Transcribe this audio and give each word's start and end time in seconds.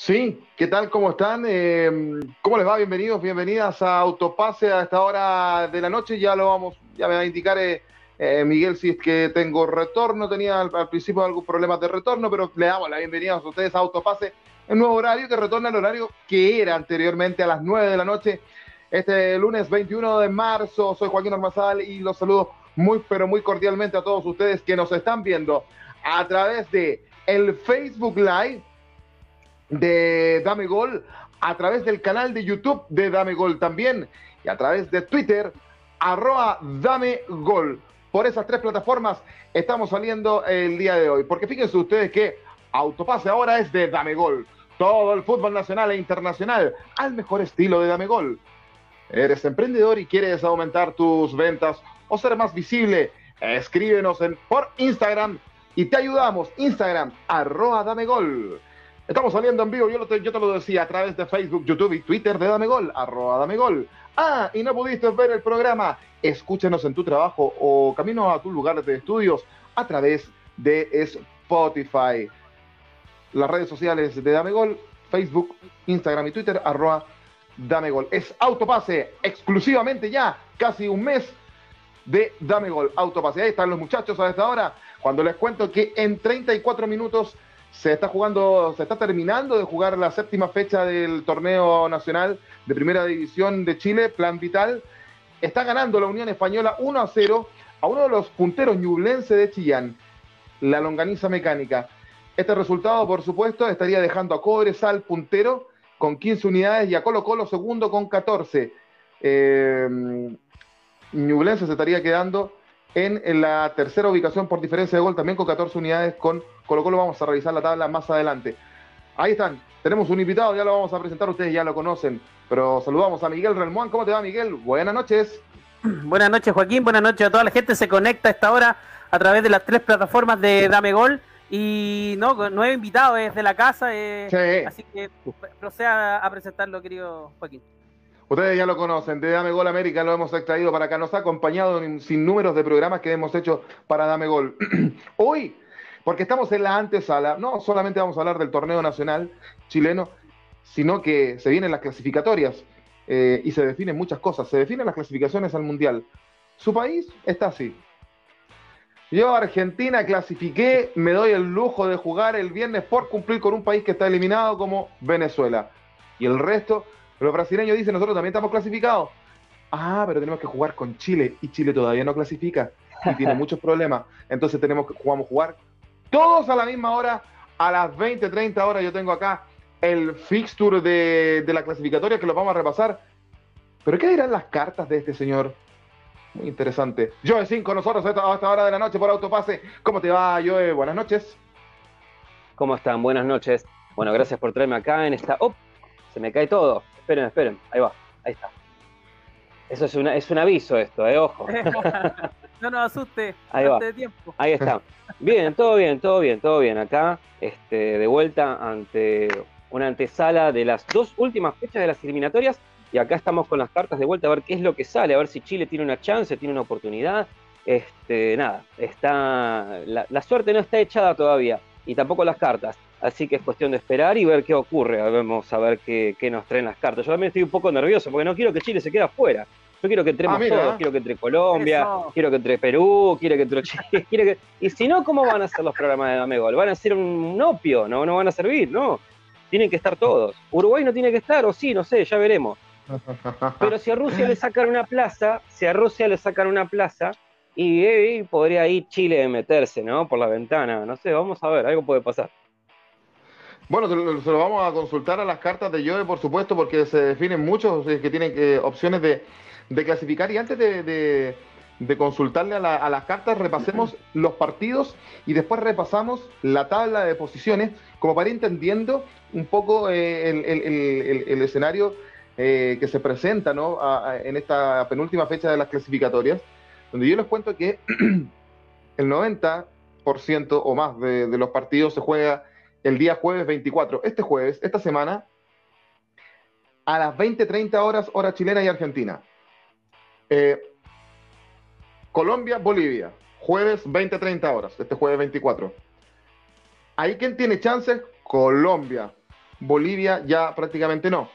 Sí, 0.00 0.40
¿qué 0.56 0.68
tal? 0.68 0.90
¿Cómo 0.90 1.10
están? 1.10 1.42
Eh, 1.44 1.90
¿Cómo 2.40 2.56
les 2.56 2.64
va? 2.64 2.76
Bienvenidos, 2.76 3.20
bienvenidas 3.20 3.82
a 3.82 3.98
Autopase 3.98 4.72
a 4.72 4.82
esta 4.82 5.02
hora 5.02 5.66
de 5.66 5.80
la 5.80 5.90
noche. 5.90 6.20
Ya 6.20 6.36
lo 6.36 6.46
vamos, 6.46 6.78
ya 6.96 7.08
me 7.08 7.14
va 7.14 7.20
a 7.22 7.26
indicar 7.26 7.58
eh, 7.58 7.82
eh, 8.16 8.44
Miguel 8.44 8.76
si 8.76 8.90
es 8.90 8.96
que 8.96 9.32
tengo 9.34 9.66
retorno. 9.66 10.28
Tenía 10.28 10.60
al, 10.60 10.88
principio 10.88 11.24
algún 11.24 11.44
problema 11.44 11.78
de 11.78 11.88
retorno, 11.88 12.30
pero 12.30 12.52
le 12.54 12.66
damos 12.66 12.88
la 12.88 12.98
bienvenida 12.98 13.32
a 13.32 13.36
ustedes 13.38 13.74
a 13.74 13.80
Autopase, 13.80 14.32
el 14.68 14.78
nuevo 14.78 14.94
horario 14.94 15.28
que 15.28 15.34
retorna 15.34 15.68
al 15.68 15.74
horario 15.74 16.08
que 16.28 16.62
era 16.62 16.76
anteriormente 16.76 17.42
a 17.42 17.48
las 17.48 17.60
9 17.60 17.90
de 17.90 17.96
la 17.96 18.04
noche. 18.04 18.40
Este 18.92 19.36
lunes 19.36 19.68
21 19.68 20.20
de 20.20 20.28
marzo, 20.28 20.94
soy 20.94 21.08
Joaquín 21.08 21.32
Ormazal 21.32 21.80
y 21.80 21.98
los 21.98 22.16
saludo 22.16 22.52
muy, 22.76 23.02
pero 23.08 23.26
muy 23.26 23.42
cordialmente 23.42 23.96
a 23.96 24.02
todos 24.02 24.24
ustedes 24.24 24.62
que 24.62 24.76
nos 24.76 24.92
están 24.92 25.24
viendo 25.24 25.64
a 26.04 26.24
través 26.28 26.70
de 26.70 27.02
el 27.26 27.52
Facebook 27.56 28.16
Live 28.16 28.62
de 29.68 30.42
Dame 30.44 30.66
Gol, 30.66 31.04
a 31.40 31.56
través 31.56 31.84
del 31.84 32.00
canal 32.00 32.34
de 32.34 32.44
YouTube 32.44 32.82
de 32.88 33.10
Dame 33.10 33.34
Gol 33.34 33.58
también 33.58 34.08
y 34.44 34.48
a 34.48 34.56
través 34.56 34.90
de 34.90 35.02
Twitter, 35.02 35.52
arroba 35.98 36.58
Dame 36.60 37.20
Gol. 37.28 37.80
Por 38.10 38.26
esas 38.26 38.46
tres 38.46 38.60
plataformas 38.60 39.22
estamos 39.52 39.90
saliendo 39.90 40.44
el 40.44 40.78
día 40.78 40.94
de 40.96 41.10
hoy. 41.10 41.24
Porque 41.24 41.46
fíjense 41.46 41.76
ustedes 41.76 42.10
que 42.10 42.36
Autopase 42.72 43.28
ahora 43.28 43.58
es 43.58 43.72
de 43.72 43.88
Dame 43.88 44.14
Gol. 44.14 44.46
Todo 44.78 45.14
el 45.14 45.22
fútbol 45.22 45.52
nacional 45.52 45.90
e 45.90 45.96
internacional 45.96 46.74
al 46.96 47.14
mejor 47.14 47.40
estilo 47.40 47.80
de 47.80 47.88
Dame 47.88 48.06
Gol. 48.06 48.38
¿Eres 49.10 49.44
emprendedor 49.44 49.98
y 49.98 50.06
quieres 50.06 50.44
aumentar 50.44 50.92
tus 50.92 51.34
ventas 51.34 51.82
o 52.08 52.18
ser 52.18 52.36
más 52.36 52.54
visible? 52.54 53.10
Escríbenos 53.40 54.20
en, 54.20 54.38
por 54.48 54.70
Instagram 54.76 55.38
y 55.74 55.86
te 55.86 55.96
ayudamos. 55.96 56.50
Instagram, 56.56 57.12
arroba 57.26 57.84
Dame 57.84 58.04
Gol. 58.04 58.60
Estamos 59.08 59.32
saliendo 59.32 59.62
en 59.62 59.70
vivo, 59.70 59.88
yo, 59.88 60.06
te, 60.06 60.38
lo 60.38 60.52
decía, 60.52 60.82
a 60.82 60.86
través 60.86 61.16
de 61.16 61.24
Facebook, 61.24 61.64
YouTube 61.64 61.94
y 61.94 62.00
Twitter 62.00 62.38
de 62.38 62.46
Dame 62.46 62.66
Gol, 62.66 62.92
arroba 62.94 63.38
Dame 63.38 63.56
Gol. 63.56 63.88
Ah, 64.14 64.50
y 64.52 64.62
no 64.62 64.74
pudiste 64.74 65.08
ver 65.08 65.30
el 65.30 65.40
programa, 65.40 65.98
escúchanos 66.20 66.84
en 66.84 66.92
tu 66.92 67.02
trabajo 67.02 67.54
o 67.58 67.94
camino 67.96 68.30
a 68.30 68.42
tu 68.42 68.50
lugar 68.50 68.84
de 68.84 68.96
estudios 68.96 69.42
a 69.74 69.86
través 69.86 70.28
de 70.58 70.90
Spotify. 70.92 72.28
Las 73.32 73.50
redes 73.50 73.70
sociales 73.70 74.22
de 74.22 74.30
Dame 74.30 74.50
Gol, 74.50 74.78
Facebook, 75.10 75.56
Instagram 75.86 76.26
y 76.26 76.32
Twitter, 76.32 76.60
arroba 76.62 77.06
Dame 77.56 77.90
Gol. 77.90 78.08
Es 78.10 78.34
Autopase, 78.38 79.14
exclusivamente 79.22 80.10
ya, 80.10 80.36
casi 80.58 80.86
un 80.86 81.02
mes 81.02 81.32
de 82.04 82.34
Dame 82.40 82.68
Gol. 82.68 82.92
Autopase, 82.94 83.40
ahí 83.40 83.48
están 83.48 83.70
los 83.70 83.78
muchachos 83.78 84.20
a 84.20 84.28
esta 84.28 84.46
hora, 84.46 84.74
cuando 85.00 85.24
les 85.24 85.36
cuento 85.36 85.72
que 85.72 85.94
en 85.96 86.18
34 86.18 86.86
minutos 86.86 87.34
se 87.70 87.92
está 87.92 88.08
jugando, 88.08 88.74
se 88.76 88.82
está 88.82 88.96
terminando 88.96 89.56
de 89.56 89.64
jugar 89.64 89.96
la 89.96 90.10
séptima 90.10 90.48
fecha 90.48 90.84
del 90.84 91.24
torneo 91.24 91.88
nacional 91.88 92.38
de 92.66 92.74
primera 92.74 93.04
división 93.04 93.64
de 93.64 93.78
Chile, 93.78 94.08
Plan 94.08 94.38
Vital. 94.38 94.82
Está 95.40 95.64
ganando 95.64 96.00
la 96.00 96.06
Unión 96.06 96.28
Española 96.28 96.76
1 96.78 97.00
a 97.00 97.06
0 97.06 97.48
a 97.80 97.86
uno 97.86 98.02
de 98.02 98.08
los 98.08 98.28
punteros 98.30 98.76
ñublense 98.76 99.36
de 99.36 99.50
Chillán, 99.50 99.96
la 100.60 100.80
longaniza 100.80 101.28
mecánica. 101.28 101.88
Este 102.36 102.54
resultado, 102.54 103.06
por 103.06 103.22
supuesto, 103.22 103.68
estaría 103.68 104.00
dejando 104.00 104.34
a 104.34 104.42
Cobresal 104.42 105.02
puntero 105.02 105.68
con 105.98 106.16
15 106.16 106.48
unidades 106.48 106.90
y 106.90 106.94
a 106.94 107.02
Colo 107.02 107.22
Colo 107.22 107.46
segundo 107.46 107.90
con 107.90 108.08
14. 108.08 108.72
Eh, 109.20 109.88
Ñublense 111.12 111.66
se 111.66 111.72
estaría 111.72 112.02
quedando 112.02 112.52
en, 112.94 113.40
la 113.40 113.72
tercera 113.74 114.08
ubicación 114.08 114.48
por 114.48 114.60
diferencia 114.60 114.96
de 114.96 115.02
gol, 115.02 115.16
también 115.16 115.36
con 115.36 115.46
14 115.46 115.78
unidades 115.78 116.14
con 116.14 116.42
Colo 116.68 116.84
Colo. 116.84 116.98
Vamos 116.98 117.20
a 117.20 117.26
revisar 117.26 117.52
la 117.52 117.62
tabla 117.62 117.88
más 117.88 118.08
adelante. 118.08 118.54
Ahí 119.16 119.32
están, 119.32 119.60
tenemos 119.82 120.08
un 120.10 120.20
invitado, 120.20 120.54
ya 120.54 120.62
lo 120.62 120.74
vamos 120.74 120.92
a 120.92 121.00
presentar, 121.00 121.28
ustedes 121.28 121.52
ya 121.52 121.64
lo 121.64 121.74
conocen, 121.74 122.20
pero 122.48 122.80
saludamos 122.84 123.20
a 123.24 123.28
Miguel 123.28 123.56
Relmuán. 123.56 123.88
¿Cómo 123.88 124.04
te 124.04 124.12
va, 124.12 124.22
Miguel? 124.22 124.54
Buenas 124.54 124.94
noches. 124.94 125.40
Buenas 125.82 126.30
noches, 126.30 126.52
Joaquín. 126.52 126.84
Buenas 126.84 127.02
noches 127.02 127.26
a 127.26 127.30
toda 127.30 127.42
la 127.42 127.50
gente. 127.50 127.74
Se 127.74 127.88
conecta 127.88 128.28
a 128.28 128.32
esta 128.32 128.52
hora 128.52 128.76
a 129.10 129.18
través 129.18 129.42
de 129.42 129.48
las 129.48 129.64
tres 129.64 129.80
plataformas 129.80 130.40
de 130.40 130.68
Dame 130.68 130.92
Gol. 130.92 131.20
Y 131.50 132.14
no, 132.18 132.64
he 132.64 132.72
invitado, 132.74 133.16
es 133.16 133.34
de 133.34 133.42
la 133.42 133.54
casa. 133.54 133.94
Eh, 133.94 134.64
así 134.66 134.84
que 134.92 135.10
proceda 135.58 136.18
a 136.18 136.30
presentarlo, 136.30 136.82
querido 136.82 137.32
Joaquín. 137.38 137.62
Ustedes 138.28 138.58
ya 138.58 138.66
lo 138.66 138.76
conocen, 138.76 139.22
de 139.22 139.30
Dame 139.30 139.50
Gol 139.50 139.66
América 139.66 140.04
lo 140.04 140.12
hemos 140.12 140.32
extraído 140.34 140.70
para 140.70 140.84
acá. 140.84 140.98
Nos 140.98 141.14
ha 141.14 141.18
acompañado 141.18 141.82
en 141.82 142.00
sin 142.00 142.26
números 142.26 142.54
de 142.54 142.62
programas 142.62 143.00
que 143.00 143.10
hemos 143.10 143.34
hecho 143.34 143.64
para 143.86 144.04
Dame 144.04 144.26
Gol. 144.26 144.54
Hoy, 145.16 145.56
porque 146.08 146.22
estamos 146.22 146.50
en 146.52 146.62
la 146.62 146.78
antesala, 146.78 147.36
no 147.36 147.60
solamente 147.60 148.00
vamos 148.00 148.16
a 148.16 148.20
hablar 148.20 148.38
del 148.38 148.50
torneo 148.50 148.80
nacional 148.80 149.30
chileno, 149.68 150.08
sino 150.62 151.02
que 151.02 151.38
se 151.38 151.50
vienen 151.50 151.70
las 151.70 151.82
clasificatorias 151.82 152.64
eh, 153.06 153.42
y 153.44 153.52
se 153.52 153.66
definen 153.66 153.94
muchas 153.94 154.18
cosas. 154.18 154.48
Se 154.48 154.56
definen 154.56 154.86
las 154.86 154.94
clasificaciones 154.94 155.54
al 155.54 155.64
Mundial. 155.64 156.02
Su 156.56 156.72
país 156.72 157.12
está 157.26 157.48
así. 157.48 157.76
Yo, 159.10 159.34
Argentina, 159.34 160.06
clasifiqué, 160.06 160.92
me 160.94 161.12
doy 161.12 161.32
el 161.32 161.52
lujo 161.52 161.86
de 161.86 161.96
jugar 161.96 162.36
el 162.36 162.52
viernes 162.52 162.84
por 162.84 163.10
cumplir 163.10 163.38
con 163.38 163.52
un 163.52 163.62
país 163.62 163.84
que 163.84 163.90
está 163.90 164.06
eliminado 164.06 164.56
como 164.56 164.88
Venezuela. 165.02 165.72
Y 166.18 166.24
el 166.24 166.38
resto 166.38 166.86
los 167.20 167.34
brasileños 167.34 167.76
dicen, 167.76 167.92
nosotros 167.92 168.14
también 168.14 168.30
estamos 168.30 168.50
clasificados. 168.50 169.10
Ah, 169.70 170.04
pero 170.06 170.20
tenemos 170.20 170.40
que 170.40 170.46
jugar 170.46 170.74
con 170.74 170.96
Chile 170.96 171.36
y 171.42 171.50
Chile 171.50 171.74
todavía 171.74 172.02
no 172.02 172.14
clasifica 172.14 172.70
y 173.04 173.14
tiene 173.16 173.34
muchos 173.34 173.58
problemas. 173.58 174.04
Entonces 174.30 174.58
tenemos 174.58 174.86
que 174.86 174.94
jugamos 174.94 175.26
jugar 175.26 175.67
todos 176.10 176.48
a 176.48 176.56
la 176.56 176.64
misma 176.64 176.92
hora, 176.92 177.22
a 177.58 177.70
las 177.70 177.96
20, 177.96 178.28
30 178.28 178.66
horas. 178.66 178.82
Yo 178.82 178.92
tengo 178.92 179.12
acá 179.12 179.44
el 179.80 180.14
fixture 180.14 180.80
de, 180.80 181.42
de 181.46 181.52
la 181.52 181.64
clasificatoria 181.64 182.18
que 182.18 182.26
lo 182.26 182.34
vamos 182.34 182.50
a 182.50 182.58
repasar. 182.58 183.00
Pero 183.84 183.98
¿qué 183.98 184.08
dirán 184.08 184.30
las 184.30 184.44
cartas 184.44 184.88
de 184.88 184.98
este 184.98 185.14
señor? 185.14 185.54
Muy 186.34 186.48
interesante. 186.48 187.12
Joe 187.26 187.46
Sin 187.46 187.62
con 187.62 187.76
nosotros 187.76 188.04
a 188.04 188.10
esta, 188.10 188.50
hora 188.50 188.64
de 188.64 188.70
la 188.70 188.78
noche 188.78 188.98
por 188.98 189.10
Autopase. 189.10 189.62
¿Cómo 189.82 190.00
te 190.00 190.10
va, 190.10 190.40
Joe? 190.44 190.72
Buenas 190.72 190.94
noches. 190.94 191.36
¿Cómo 192.54 192.74
están? 192.74 193.02
Buenas 193.02 193.24
noches. 193.24 193.64
Bueno, 193.96 194.12
gracias 194.12 194.38
por 194.38 194.52
traerme 194.52 194.76
acá 194.76 195.06
en 195.06 195.14
esta... 195.14 195.36
¡Oh! 195.40 195.54
Se 196.12 196.20
me 196.20 196.32
cae 196.32 196.46
todo 196.46 196.82
esperen, 197.08 197.24
esperen. 197.24 197.58
Ahí 197.70 197.80
va, 197.80 197.92
ahí 198.24 198.32
está. 198.34 198.50
Eso 199.70 199.86
es, 199.86 199.94
una, 199.94 200.14
es 200.14 200.30
un 200.30 200.38
aviso 200.38 200.76
esto, 200.76 201.06
eh, 201.06 201.18
ojo. 201.18 201.46
no 202.60 202.70
nos 202.70 202.92
asuste. 202.92 203.34
Ahí 203.50 203.66
va. 203.66 203.78
Ahí 204.36 204.52
está. 204.52 204.80
Bien, 205.20 205.54
todo 205.54 205.76
bien, 205.76 206.00
todo 206.00 206.20
bien, 206.20 206.38
todo 206.38 206.60
bien. 206.60 206.76
Acá, 206.76 207.18
este, 207.40 207.98
de 207.98 208.06
vuelta 208.06 208.58
ante 208.60 209.28
una 209.70 209.86
antesala 209.86 210.52
de 210.52 210.64
las 210.64 210.86
dos 210.88 211.14
últimas 211.16 211.54
fechas 211.56 211.80
de 211.80 211.86
las 211.86 212.02
eliminatorias. 212.04 212.60
Y 212.92 212.98
acá 212.98 213.14
estamos 213.16 213.46
con 213.48 213.58
las 213.58 213.70
cartas 213.70 213.98
de 213.98 214.06
vuelta 214.06 214.26
a 214.26 214.30
ver 214.30 214.42
qué 214.42 214.54
es 214.54 214.60
lo 214.60 214.76
que 214.76 214.84
sale, 214.84 215.14
a 215.14 215.18
ver 215.18 215.28
si 215.28 215.40
Chile 215.40 215.66
tiene 215.66 215.84
una 215.84 216.00
chance, 216.00 216.36
tiene 216.36 216.52
una 216.52 216.60
oportunidad. 216.60 217.26
Este, 217.64 218.36
nada, 218.36 218.64
está. 218.76 219.80
La, 219.86 220.06
la 220.08 220.22
suerte 220.22 220.52
no 220.52 220.58
está 220.58 220.78
echada 220.78 221.14
todavía. 221.14 221.60
Y 221.86 221.94
tampoco 221.94 222.24
las 222.24 222.36
cartas. 222.36 222.78
Así 223.00 223.28
que 223.28 223.36
es 223.36 223.42
cuestión 223.42 223.70
de 223.70 223.76
esperar 223.76 224.18
y 224.18 224.24
ver 224.24 224.42
qué 224.44 224.54
ocurre. 224.54 225.00
Vamos 225.00 225.52
a 225.52 225.58
ver 225.58 225.78
qué, 225.78 226.16
nos 226.30 226.46
traen 226.46 226.64
las 226.64 226.76
cartas. 226.76 227.06
Yo 227.06 227.12
también 227.12 227.28
estoy 227.28 227.42
un 227.42 227.50
poco 227.50 227.70
nervioso 227.70 228.10
porque 228.10 228.24
no 228.24 228.34
quiero 228.34 228.52
que 228.52 228.60
Chile 228.60 228.80
se 228.80 228.90
quede 228.90 229.02
afuera. 229.02 229.46
Yo 229.82 229.88
quiero 229.88 230.02
que 230.02 230.10
entremos 230.10 230.40
ah, 230.40 230.48
todos. 230.48 230.76
Quiero 230.76 230.92
que 230.92 230.98
entre 230.98 231.16
Colombia, 231.16 231.86
quiero 232.12 232.30
que 232.30 232.36
entre 232.36 232.58
Perú, 232.58 233.16
quiero 233.20 233.36
que 233.36 233.42
entre 233.42 233.62
Chile. 233.62 234.06
Quiero 234.10 234.24
que... 234.24 234.38
Y 234.60 234.70
si 234.70 234.88
no, 234.88 235.04
¿cómo 235.04 235.24
van 235.24 235.42
a 235.42 235.48
ser 235.48 235.64
los 235.64 235.74
programas 235.74 236.10
de 236.10 236.16
Dame 236.16 236.38
Gol? 236.38 236.56
¿Van 236.56 236.68
a 236.68 236.74
ser 236.74 236.94
un 236.94 237.40
opio? 237.40 237.86
¿No? 237.86 238.04
¿No 238.04 238.16
van 238.16 238.28
a 238.28 238.32
servir? 238.32 238.70
No. 238.70 238.98
Tienen 239.50 239.70
que 239.70 239.76
estar 239.76 239.96
todos. 239.96 240.34
Uruguay 240.50 240.82
no 240.84 240.92
tiene 240.92 241.10
que 241.10 241.18
estar, 241.18 241.44
o 241.46 241.52
sí, 241.52 241.74
no 241.74 241.84
sé, 241.84 242.04
ya 242.04 242.18
veremos. 242.18 242.58
Pero 243.60 243.78
si 243.78 243.90
a 243.90 243.94
Rusia 243.94 244.26
le 244.26 244.34
sacan 244.34 244.68
una 244.68 244.84
plaza, 244.84 245.42
si 245.48 245.66
a 245.66 245.72
Rusia 245.72 246.08
le 246.08 246.16
sacan 246.16 246.48
una 246.48 246.66
plaza, 246.68 247.12
y, 247.54 247.84
y 247.84 248.22
podría 248.22 248.66
ir 248.68 248.88
Chile 248.88 249.26
meterse, 249.28 249.82
¿no? 249.82 250.06
Por 250.08 250.18
la 250.18 250.26
ventana. 250.26 250.86
No 250.86 250.96
sé, 250.96 251.12
vamos 251.12 251.42
a 251.42 251.48
ver, 251.48 251.66
algo 251.66 251.82
puede 251.82 252.00
pasar. 252.00 252.30
Bueno, 253.68 253.88
se 253.88 254.30
lo, 254.30 254.38
vamos 254.38 254.66
a 254.66 254.72
consultar 254.72 255.20
a 255.20 255.24
las 255.24 255.40
cartas 255.40 255.70
de 255.70 255.86
Joe, 255.86 256.04
por 256.04 256.18
supuesto, 256.18 256.56
porque 256.56 256.86
se 256.86 256.98
definen 256.98 257.44
muchos 257.44 257.84
que 257.84 258.10
tienen 258.10 258.32
eh, 258.34 258.58
opciones 258.62 259.02
de, 259.02 259.24
clasificar. 259.74 260.30
Y 260.30 260.38
antes 260.38 260.58
de, 260.58 261.36
consultarle 261.96 262.56
a, 262.56 262.88
las 262.88 263.04
cartas, 263.04 263.38
repasemos 263.38 263.96
los 264.14 264.34
partidos 264.34 264.96
y 265.26 265.32
después 265.32 265.60
repasamos 265.60 266.28
la 266.42 266.68
tabla 266.68 267.04
de 267.04 267.14
posiciones, 267.14 267.70
como 267.98 268.14
para 268.14 268.28
ir 268.28 268.34
entendiendo 268.34 269.04
un 269.32 269.46
poco 269.46 269.90
eh, 269.90 270.30
el, 270.30 271.42
escenario 271.42 271.94
eh, 272.36 272.76
que 272.80 272.88
se 272.88 273.00
presenta 273.00 273.52
¿no? 273.52 273.78
en 274.24 274.36
esta 274.36 274.88
penúltima 274.88 275.26
fecha 275.26 275.50
de 275.50 275.56
las 275.56 275.68
clasificatorias, 275.68 276.40
donde 276.92 277.08
yo 277.08 277.16
les 277.16 277.26
cuento 277.26 277.56
que 277.56 277.78
el 278.96 279.06
90% 279.06 279.66
o 280.64 280.74
más 280.74 280.98
de 281.00 281.38
los 281.38 281.50
partidos 281.50 281.94
se 281.94 282.00
juega 282.00 282.44
el 282.82 282.98
día 282.98 283.16
jueves 283.16 283.46
24. 283.46 284.02
Este 284.04 284.22
jueves, 284.22 284.58
esta 284.62 284.78
semana, 284.78 285.26
a 286.84 286.98
las 286.98 287.16
20.30 287.16 287.74
horas, 287.76 288.10
hora 288.12 288.34
chilena 288.34 288.62
y 288.62 288.68
argentina. 288.68 289.20
Eh, 290.30 290.60
Colombia, 292.12 292.58
Bolivia, 292.58 293.12
jueves 293.40 293.86
20.30 293.86 294.54
horas, 294.54 294.72
este 294.78 294.94
jueves 294.94 295.18
24. 295.18 295.72
Ahí 296.96 297.16
quien 297.16 297.36
tiene 297.36 297.60
chances, 297.60 298.02
Colombia. 298.22 299.12
Bolivia 299.60 300.22
ya 300.26 300.54
prácticamente 300.54 301.10
no. 301.10 301.28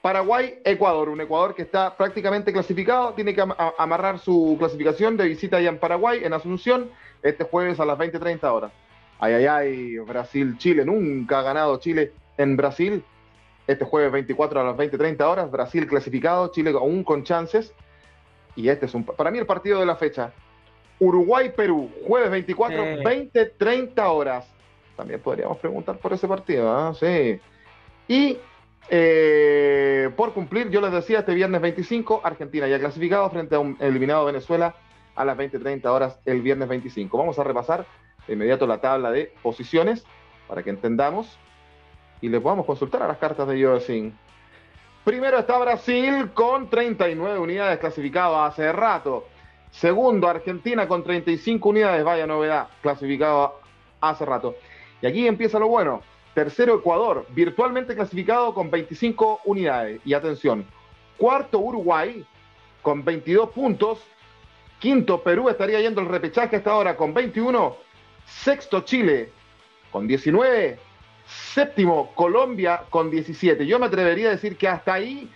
Paraguay, 0.00 0.60
Ecuador, 0.64 1.08
un 1.08 1.20
Ecuador 1.20 1.54
que 1.54 1.62
está 1.62 1.96
prácticamente 1.96 2.52
clasificado, 2.52 3.14
tiene 3.14 3.34
que 3.34 3.44
amarrar 3.78 4.18
su 4.18 4.56
clasificación 4.58 5.16
de 5.16 5.28
visita 5.28 5.58
allá 5.58 5.68
en 5.68 5.78
Paraguay, 5.78 6.22
en 6.24 6.32
Asunción, 6.32 6.90
este 7.22 7.44
jueves 7.44 7.78
a 7.78 7.84
las 7.84 7.98
20.30 7.98 8.42
horas. 8.52 8.72
Ay, 9.20 9.34
ay, 9.34 9.46
ay, 9.46 9.98
Brasil, 9.98 10.58
Chile, 10.58 10.84
nunca 10.84 11.38
ha 11.38 11.42
ganado 11.42 11.78
Chile 11.78 12.12
en 12.36 12.56
Brasil. 12.56 13.04
Este 13.72 13.86
jueves 13.86 14.12
24 14.12 14.60
a 14.60 14.64
las 14.64 14.76
20.30 14.76 15.22
horas, 15.22 15.50
Brasil 15.50 15.86
clasificado, 15.86 16.48
Chile 16.48 16.72
aún 16.72 17.02
con 17.02 17.24
chances. 17.24 17.72
Y 18.54 18.68
este 18.68 18.84
es 18.84 18.94
un, 18.94 19.02
para 19.02 19.30
mí 19.30 19.38
el 19.38 19.46
partido 19.46 19.80
de 19.80 19.86
la 19.86 19.96
fecha. 19.96 20.34
Uruguay-Perú, 20.98 21.90
jueves 22.06 22.30
24, 22.30 22.84
20.30 23.02 23.98
horas. 24.04 24.46
También 24.94 25.20
podríamos 25.20 25.56
preguntar 25.56 25.96
por 25.96 26.12
ese 26.12 26.28
partido, 26.28 26.70
¿ah? 26.70 26.92
Sí. 26.94 27.40
Y 28.08 28.36
eh, 28.90 30.10
por 30.16 30.34
cumplir, 30.34 30.68
yo 30.68 30.82
les 30.82 30.92
decía, 30.92 31.20
este 31.20 31.32
viernes 31.32 31.62
25, 31.62 32.20
Argentina 32.22 32.68
ya 32.68 32.78
clasificado 32.78 33.30
frente 33.30 33.54
a 33.54 33.58
un 33.58 33.78
eliminado 33.80 34.26
Venezuela 34.26 34.74
a 35.14 35.24
las 35.24 35.38
20.30 35.38 35.86
horas 35.86 36.20
el 36.26 36.42
viernes 36.42 36.68
25. 36.68 37.16
Vamos 37.16 37.38
a 37.38 37.44
repasar 37.44 37.86
de 38.26 38.34
inmediato 38.34 38.66
la 38.66 38.82
tabla 38.82 39.10
de 39.10 39.32
posiciones 39.42 40.04
para 40.46 40.62
que 40.62 40.68
entendamos 40.68 41.38
y 42.22 42.28
les 42.28 42.40
podamos 42.40 42.64
consultar 42.64 43.02
a 43.02 43.08
las 43.08 43.18
cartas 43.18 43.46
de 43.48 43.58
Yosin. 43.58 44.16
Primero 45.04 45.38
está 45.38 45.58
Brasil 45.58 46.30
con 46.32 46.70
39 46.70 47.38
unidades 47.38 47.78
clasificado 47.80 48.40
hace 48.40 48.72
rato. 48.72 49.26
Segundo, 49.72 50.28
Argentina 50.28 50.86
con 50.86 51.02
35 51.02 51.68
unidades, 51.68 52.04
vaya 52.04 52.26
novedad, 52.26 52.68
clasificado 52.80 53.60
hace 54.00 54.24
rato. 54.24 54.54
Y 55.00 55.06
aquí 55.06 55.26
empieza 55.26 55.58
lo 55.58 55.66
bueno. 55.66 56.02
Tercero, 56.34 56.76
Ecuador, 56.76 57.26
virtualmente 57.30 57.94
clasificado 57.94 58.54
con 58.54 58.70
25 58.70 59.40
unidades. 59.44 60.00
Y 60.04 60.14
atención, 60.14 60.64
cuarto, 61.18 61.58
Uruguay, 61.58 62.24
con 62.80 63.04
22 63.04 63.50
puntos. 63.50 63.98
Quinto, 64.78 65.22
Perú 65.22 65.48
estaría 65.48 65.80
yendo 65.80 66.00
el 66.00 66.08
repechaje 66.08 66.56
hasta 66.56 66.70
ahora 66.70 66.96
con 66.96 67.12
21. 67.12 67.76
Sexto, 68.24 68.82
Chile, 68.82 69.30
con 69.90 70.06
19. 70.06 70.91
Séptimo, 71.26 72.12
Colombia, 72.14 72.82
con 72.90 73.10
17. 73.10 73.66
Yo 73.66 73.78
me 73.78 73.86
atrevería 73.86 74.28
a 74.28 74.32
decir 74.32 74.56
que 74.56 74.68
hasta 74.68 74.94
ahí 74.94 75.30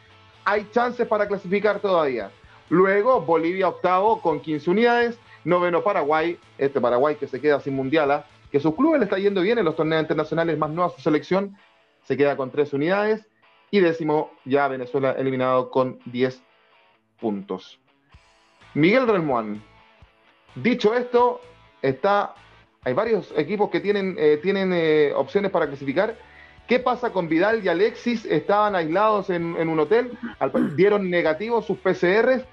hay 0.44 0.68
chances 0.72 1.06
para 1.06 1.26
clasificar 1.26 1.80
todavía. 1.80 2.30
Luego, 2.68 3.20
Bolivia 3.20 3.68
octavo 3.68 4.20
con 4.20 4.40
15 4.40 4.70
unidades. 4.70 5.18
Noveno, 5.44 5.82
Paraguay. 5.82 6.38
Este 6.58 6.80
Paraguay 6.80 7.16
que 7.16 7.28
se 7.28 7.40
queda 7.40 7.60
sin 7.60 7.74
mundial. 7.74 8.10
¿ah? 8.10 8.26
que 8.50 8.60
su 8.60 8.74
club 8.74 8.96
le 8.96 9.04
está 9.04 9.18
yendo 9.18 9.40
bien 9.42 9.58
en 9.58 9.64
los 9.64 9.76
torneos 9.76 10.02
internacionales, 10.02 10.58
más 10.58 10.70
no 10.70 10.84
a 10.84 10.90
su 10.90 11.00
selección, 11.00 11.56
se 12.04 12.16
queda 12.16 12.36
con 12.36 12.50
tres 12.50 12.72
unidades. 12.72 13.26
Y 13.70 13.80
décimo, 13.80 14.30
ya 14.44 14.68
Venezuela 14.68 15.12
eliminado 15.12 15.70
con 15.70 15.98
10 16.06 16.40
puntos. 17.18 17.80
Miguel 18.74 19.08
Relmuán. 19.08 19.62
Dicho 20.54 20.94
esto, 20.94 21.40
está, 21.82 22.34
hay 22.86 22.92
varios 22.92 23.34
equipos 23.36 23.68
que 23.68 23.80
tienen, 23.80 24.14
eh, 24.16 24.38
tienen 24.40 24.70
eh, 24.72 25.12
opciones 25.16 25.50
para 25.50 25.66
clasificar. 25.66 26.16
¿Qué 26.68 26.78
pasa 26.78 27.10
con 27.10 27.28
Vidal 27.28 27.64
y 27.64 27.68
Alexis? 27.68 28.24
Estaban 28.24 28.76
aislados 28.76 29.28
en, 29.28 29.56
un 29.56 29.80
hotel, 29.80 30.16
dieron 30.76 31.10
negativos 31.10 31.66
sus 31.66 31.78
PCRs. 31.78 32.44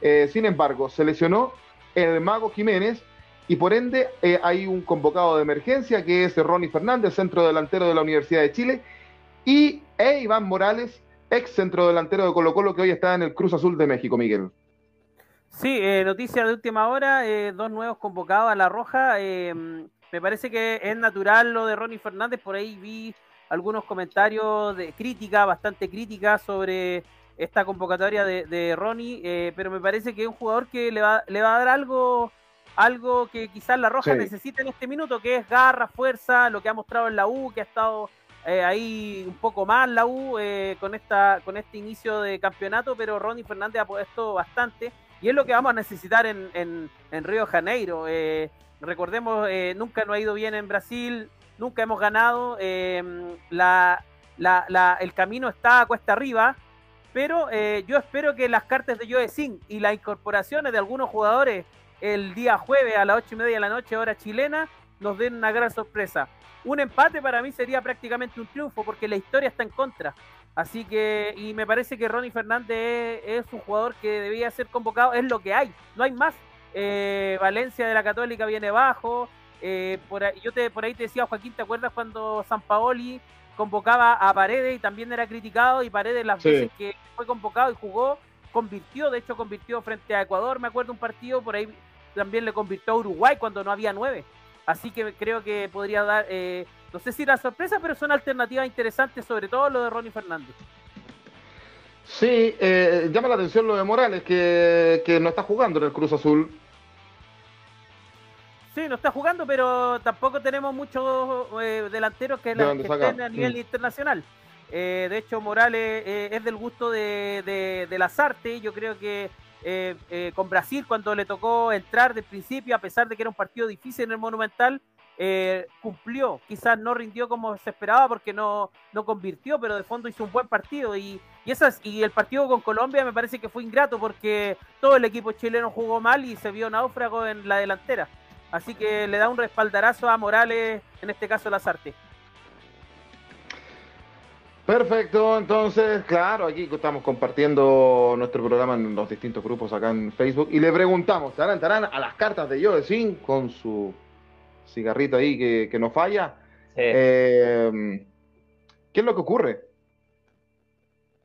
Eh, 0.00 0.28
sin 0.32 0.44
embargo, 0.44 0.88
se 0.88 1.04
lesionó 1.04 1.52
el 1.94 2.20
Mago 2.20 2.50
Jiménez, 2.50 3.00
y 3.46 3.54
por 3.54 3.72
ende 3.72 4.08
hay 4.42 4.66
un 4.66 4.80
convocado 4.80 5.36
de 5.36 5.42
emergencia 5.42 6.04
que 6.04 6.24
es 6.24 6.36
Ronnie 6.36 6.68
Fernández, 6.68 7.14
centro 7.14 7.46
delantero 7.46 7.86
de 7.86 7.94
la 7.94 8.02
Universidad 8.02 8.40
de 8.40 8.50
Chile, 8.50 8.82
y 9.44 9.82
e 9.98 10.18
Iván 10.18 10.48
Morales, 10.48 11.00
ex 11.30 11.50
centro 11.50 11.86
delantero 11.86 12.26
de 12.26 12.32
Colo 12.32 12.54
Colo, 12.54 12.74
que 12.74 12.82
hoy 12.82 12.90
está 12.90 13.14
en 13.14 13.22
el 13.22 13.34
Cruz 13.34 13.52
Azul 13.52 13.78
de 13.78 13.86
México, 13.86 14.18
Miguel. 14.18 14.50
Sí, 15.56 15.78
eh, 15.80 16.02
noticia 16.04 16.44
de 16.44 16.52
última 16.52 16.88
hora, 16.88 17.26
eh, 17.26 17.50
dos 17.52 17.70
nuevos 17.70 17.96
convocados 17.96 18.52
a 18.52 18.54
La 18.54 18.68
Roja. 18.68 19.14
me 19.16 20.20
parece 20.20 20.50
que 20.50 20.78
es 20.82 20.96
natural 20.96 21.52
lo 21.54 21.64
de 21.64 21.74
Ronnie 21.74 21.98
Fernández, 21.98 22.40
por 22.40 22.54
ahí 22.54 22.76
vi 22.76 23.14
algunos 23.48 23.84
comentarios 23.84 24.76
de 24.76 24.92
crítica, 24.92 25.46
bastante 25.46 25.88
crítica 25.88 26.36
sobre 26.36 27.04
esta 27.38 27.64
convocatoria 27.64 28.24
de, 28.26 28.76
Ronnie, 28.76 29.52
pero 29.56 29.70
me 29.70 29.80
parece 29.80 30.14
que 30.14 30.22
es 30.22 30.28
un 30.28 30.34
jugador 30.34 30.66
que 30.66 30.92
le 30.92 31.00
va, 31.00 31.24
le 31.26 31.40
va 31.40 31.56
a 31.56 31.58
dar 31.60 31.68
algo 31.68 32.30
algo 32.76 33.28
que 33.28 33.48
quizás 33.48 33.78
la 33.78 33.88
Roja 33.88 34.14
necesita 34.14 34.60
en 34.60 34.68
este 34.68 34.86
minuto, 34.86 35.20
que 35.20 35.36
es 35.36 35.48
garra, 35.48 35.88
fuerza, 35.88 36.50
lo 36.50 36.60
que 36.60 36.68
ha 36.68 36.74
mostrado 36.74 37.08
en 37.08 37.16
la 37.16 37.26
U, 37.26 37.50
que 37.54 37.60
ha 37.60 37.64
estado 37.64 38.10
eh, 38.44 38.62
ahí 38.62 39.24
un 39.26 39.38
poco 39.38 39.64
más 39.64 39.88
la 39.88 40.04
U 40.04 40.38
eh, 40.38 40.76
con, 40.78 40.94
esta, 40.94 41.40
con 41.44 41.56
este 41.56 41.78
inicio 41.78 42.20
de 42.20 42.38
campeonato, 42.38 42.94
pero 42.94 43.18
Ronnie 43.18 43.44
Fernández 43.44 43.80
ha 43.80 43.86
puesto 43.86 44.34
bastante 44.34 44.92
y 45.26 45.28
es 45.28 45.34
lo 45.34 45.44
que 45.44 45.50
vamos 45.50 45.70
a 45.70 45.72
necesitar 45.72 46.24
en, 46.24 46.50
en, 46.54 47.24
Río 47.24 47.46
de 47.46 47.50
Janeiro. 47.50 48.06
Eh, 48.06 48.48
recordemos, 48.80 49.48
nunca 49.74 50.04
nos 50.04 50.14
ha 50.14 50.20
ido 50.20 50.34
bien 50.34 50.54
en 50.54 50.68
Brasil, 50.68 51.28
nunca 51.58 51.82
hemos 51.82 51.98
ganado, 51.98 52.56
la, 53.50 54.04
el 55.00 55.14
camino 55.14 55.48
está 55.48 55.80
a 55.80 55.86
cuesta 55.86 56.12
arriba. 56.12 56.54
Pero 57.12 57.50
yo 57.88 57.98
espero 57.98 58.36
que 58.36 58.48
las 58.48 58.62
cartas 58.66 59.00
de 59.00 59.12
Joe 59.12 59.26
Singh 59.26 59.58
y 59.66 59.80
las 59.80 59.94
incorporaciones 59.94 60.70
de 60.70 60.78
algunos 60.78 61.10
jugadores 61.10 61.66
el 62.00 62.32
día 62.32 62.56
jueves 62.56 62.96
a 62.96 63.04
las 63.04 63.16
ocho 63.16 63.34
y 63.34 63.38
media 63.38 63.54
de 63.54 63.60
la 63.60 63.68
noche, 63.68 63.96
hora 63.96 64.16
chilena, 64.16 64.68
nos 65.00 65.18
den 65.18 65.34
una 65.34 65.50
gran 65.50 65.72
sorpresa. 65.72 66.28
Un 66.64 66.78
empate 66.78 67.20
para 67.20 67.42
mí 67.42 67.50
sería 67.50 67.82
prácticamente 67.82 68.40
un 68.40 68.46
triunfo 68.46 68.84
porque 68.84 69.08
la 69.08 69.16
historia 69.16 69.48
está 69.48 69.64
en 69.64 69.70
contra. 69.70 70.14
Así 70.56 70.86
que, 70.86 71.34
y 71.36 71.52
me 71.52 71.66
parece 71.66 71.98
que 71.98 72.08
Ronnie 72.08 72.30
Fernández 72.30 73.20
es, 73.26 73.44
un 73.52 73.60
jugador 73.60 73.94
que 73.96 74.22
debía 74.22 74.50
ser 74.50 74.66
convocado, 74.68 75.12
es 75.12 75.24
lo 75.24 75.38
que 75.38 75.52
hay, 75.52 75.70
no 75.94 76.02
hay 76.02 76.12
más. 76.12 76.34
Eh, 76.72 77.36
Valencia 77.40 77.86
de 77.86 77.92
la 77.92 78.02
Católica 78.02 78.46
viene 78.46 78.70
bajo. 78.70 79.28
Eh, 79.60 79.98
por 80.08 80.24
ahí, 80.24 80.40
yo 80.40 80.52
te, 80.52 80.70
por 80.70 80.86
ahí 80.86 80.94
te 80.94 81.04
decía, 81.04 81.26
Joaquín, 81.26 81.52
¿te 81.52 81.60
acuerdas 81.60 81.92
cuando 81.92 82.42
San 82.48 82.62
Paoli 82.62 83.20
convocaba 83.54 84.14
a 84.14 84.32
Paredes 84.32 84.76
y 84.76 84.78
también 84.78 85.12
era 85.12 85.26
criticado? 85.26 85.82
Y 85.82 85.90
Paredes, 85.90 86.24
las 86.24 86.42
veces 86.42 86.70
que 86.78 86.96
fue 87.14 87.26
convocado 87.26 87.70
y 87.72 87.76
jugó, 87.78 88.18
convirtió, 88.50 89.10
de 89.10 89.18
hecho 89.18 89.36
convirtió 89.36 89.82
frente 89.82 90.14
a 90.14 90.22
Ecuador, 90.22 90.58
me 90.58 90.68
acuerdo 90.68 90.90
un 90.90 90.98
partido, 90.98 91.42
por 91.42 91.54
ahí 91.54 91.68
también 92.14 92.46
le 92.46 92.54
convirtió 92.54 92.94
a 92.94 92.96
Uruguay 92.96 93.36
cuando 93.38 93.62
no 93.62 93.70
había 93.70 93.92
nueve. 93.92 94.24
Así 94.66 94.90
que 94.90 95.14
creo 95.14 95.44
que 95.44 95.70
podría 95.72 96.02
dar, 96.02 96.26
eh, 96.28 96.66
no 96.92 96.98
sé 96.98 97.12
si 97.12 97.24
la 97.24 97.36
sorpresa, 97.36 97.78
pero 97.80 97.94
son 97.94 98.10
alternativas 98.10 98.66
interesantes, 98.66 99.24
sobre 99.24 99.46
todo 99.46 99.70
lo 99.70 99.84
de 99.84 99.90
Ronnie 99.90 100.10
Fernández. 100.10 100.54
Sí, 102.04 102.54
eh, 102.58 103.08
llama 103.12 103.28
la 103.28 103.34
atención 103.34 103.66
lo 103.66 103.76
de 103.76 103.84
Morales, 103.84 104.22
que, 104.22 105.18
no 105.20 105.28
está 105.28 105.44
jugando 105.44 105.78
en 105.78 105.86
el 105.86 105.92
Cruz 105.92 106.12
Azul. 106.12 106.50
Sí, 108.74 108.88
no 108.88 108.96
está 108.96 109.10
jugando, 109.10 109.46
pero 109.46 110.00
tampoco 110.00 110.40
tenemos 110.40 110.74
muchos 110.74 111.46
eh, 111.62 111.88
delanteros 111.90 112.40
que, 112.40 112.50
estén 112.50 113.20
a 113.20 113.28
nivel 113.28 113.54
mm. 113.54 113.58
internacional. 113.58 114.24
Eh, 114.70 115.06
de 115.08 115.18
hecho, 115.18 115.40
Morales 115.40 116.04
es 116.32 116.44
del 116.44 116.56
gusto 116.56 116.90
de, 116.90 117.42
de, 117.46 117.86
de 117.88 117.98
las 117.98 118.18
artes. 118.18 118.60
Yo 118.60 118.72
creo 118.72 118.98
que 118.98 119.30
eh, 119.68 120.32
con 120.34 120.48
Brasil, 120.48 120.86
cuando 120.86 121.14
le 121.14 121.24
tocó 121.24 121.72
entrar 121.72 122.14
de 122.14 122.22
principio, 122.22 122.74
a 122.76 122.78
pesar 122.78 123.08
de 123.08 123.16
que 123.16 123.22
era 123.22 123.30
un 123.30 123.34
partido 123.34 123.66
difícil 123.66 124.04
en 124.04 124.12
el 124.12 124.18
Monumental, 124.18 124.80
cumplió. 125.80 126.40
Quizás 126.46 126.78
no 126.78 126.92
rindió 126.92 127.28
como 127.28 127.56
se 127.56 127.70
esperaba 127.70 128.06
porque 128.06 128.32
no, 128.34 128.70
no 128.92 129.04
convirtió, 129.04 129.58
pero 129.58 129.74
de 129.74 129.82
fondo 129.82 130.08
hizo 130.08 130.24
un 130.24 130.30
buen 130.30 130.46
partido. 130.46 130.94
Y, 130.94 131.20
y, 131.44 131.52
y 131.82 132.02
el 132.02 132.10
partido 132.10 132.46
con 132.46 132.60
Colombia 132.60 133.04
me 133.04 133.14
parece 133.14 133.38
que 133.38 133.48
fue 133.48 133.62
ingrato 133.62 133.98
porque 133.98 134.58
todo 134.80 134.96
el 134.96 135.04
equipo 135.06 135.32
chileno 135.32 135.70
jugó 135.70 136.00
mal 136.00 136.24
y 136.24 136.36
se 136.36 136.50
vio 136.50 136.68
náufrago 136.68 137.26
en 137.26 137.48
la 137.48 137.56
delantera. 137.56 138.08
Así 138.52 138.74
que 138.74 139.08
le 139.08 139.18
da 139.18 139.28
un 139.28 139.36
respaldarazo 139.36 140.08
a 140.08 140.16
Morales, 140.16 140.82
en 141.02 141.10
este 141.10 141.28
caso 141.28 141.50
las 141.50 141.66
artes. 141.66 141.94
Perfecto, 144.66 145.38
entonces, 145.38 146.04
claro, 146.06 146.46
aquí 146.46 146.68
estamos 146.70 147.02
compartiendo 147.04 148.16
nuestro 148.18 148.44
programa 148.44 148.74
en 148.74 148.96
los 148.96 149.08
distintos 149.08 149.44
grupos 149.44 149.72
acá 149.72 149.90
en 149.90 150.10
Facebook 150.10 150.48
y 150.50 150.58
le 150.58 150.72
preguntamos, 150.72 151.30
¿estarán, 151.30 151.54
estarán 151.54 151.84
a 151.84 152.00
las 152.00 152.14
cartas 152.14 152.50
de 152.50 152.60
Yo 152.60 152.82
Sin 152.82 153.14
con 153.14 153.50
su 153.50 153.94
cigarrito 154.66 155.18
ahí 155.18 155.68
que, 155.68 155.78
no 155.78 155.90
falla? 155.90 156.34
Eh, 156.74 158.04
¿Qué 158.92 159.00
es 159.00 159.06
lo 159.06 159.14
que 159.14 159.20
ocurre? 159.20 159.60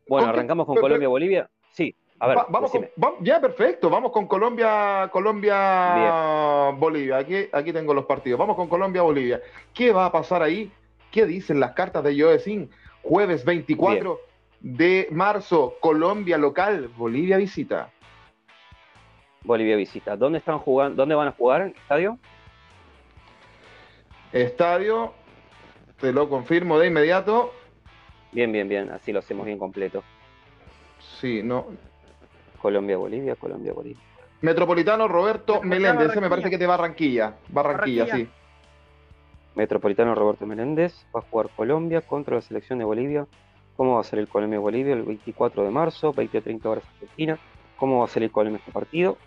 Bueno, 0.08 0.28
arrancamos 0.28 0.68
con 0.68 0.76
Colombia-Bolivia. 0.76 1.50
Sí, 1.72 1.96
a 2.20 2.28
ver. 2.28 2.38
vamos 2.50 2.72
ya, 3.22 3.42
perfecto, 3.42 3.90
vamos 3.90 4.12
con 4.12 4.28
Colombia, 4.28 5.10
Colombia-Bolivia. 5.12 7.18
Aquí, 7.18 7.48
aquí 7.52 7.74
tengo 7.74 7.96
los 7.96 8.06
partidos. 8.06 8.40
Vamos 8.40 8.56
con 8.56 8.70
Colombia-Bolivia. 8.70 9.42
¿Qué 9.74 9.92
va 9.92 10.06
a 10.06 10.12
pasar 10.12 10.44
ahí? 10.44 10.72
¿Qué 11.10 11.26
dicen 11.26 11.60
las 11.60 11.72
cartas 11.72 12.04
de 12.04 12.16
Yo 12.16 12.38
Sin? 12.38 12.70
Jueves 13.04 13.44
24 13.46 14.20
de 14.60 15.08
marzo, 15.12 15.76
Colombia 15.80 16.38
local, 16.38 16.90
Bolivia 16.96 17.38
visita. 17.38 17.92
Bolivia 19.44 19.76
visita. 19.76 20.16
¿Dónde 20.16 20.40
están 20.40 20.60
jugando? 20.60 20.98
¿Dónde 20.98 21.16
van 21.16 21.30
a 21.30 21.32
jugar? 21.32 21.74
¿Estadio? 21.76 22.20
Estadio 24.32 25.14
Te 26.00 26.14
lo 26.14 26.30
confirmo 26.30 26.80
de 26.80 26.88
inmediato. 26.88 27.54
Bien, 28.32 28.52
bien, 28.52 28.70
bien. 28.70 28.92
Así 28.92 29.12
lo 29.12 29.20
hacemos 29.20 29.46
bien 29.46 29.58
completo. 29.58 30.04
Sí, 31.20 31.42
no. 31.44 31.68
Colombia, 32.62 32.98
Bolivia, 32.98 33.36
Colombia, 33.36 33.74
Bolivia. 33.74 34.02
Metropolitano 34.42 35.08
Roberto 35.08 35.62
Meléndez, 35.62 36.12
ese 36.12 36.22
me 36.22 36.30
parece 36.30 36.50
que 36.50 36.56
es 36.56 36.60
de 36.60 36.68
Barranquilla. 36.68 37.36
Barranquilla, 37.50 38.08
sí. 38.08 38.28
Metropolitano 39.56 40.16
Roberto 40.16 40.46
Meléndez 40.46 41.06
va 41.16 41.20
a 41.20 41.24
jugar 41.24 41.50
Colombia 41.56 42.02
contra 42.02 42.36
la 42.36 42.42
selección 42.42 42.80
de 42.80 42.86
Bolivia. 42.86 43.28
¿Cómo 43.76 43.96
va 43.96 44.02
a 44.02 44.04
ser 44.04 44.20
el 44.20 44.28
Colombia-Bolivia 44.28 44.94
el 44.94 45.04
24 45.04 45.64
de 45.64 45.72
marzo, 45.72 46.14
20 46.14 46.42
30 46.42 46.70
horas 46.70 46.84
Argentina? 46.94 47.38
¿Cómo 47.78 48.00
va 48.00 48.06
a 48.06 48.08
salir 48.08 48.32
Colombia 48.32 48.60
este 48.60 48.72
partido? 48.72 49.18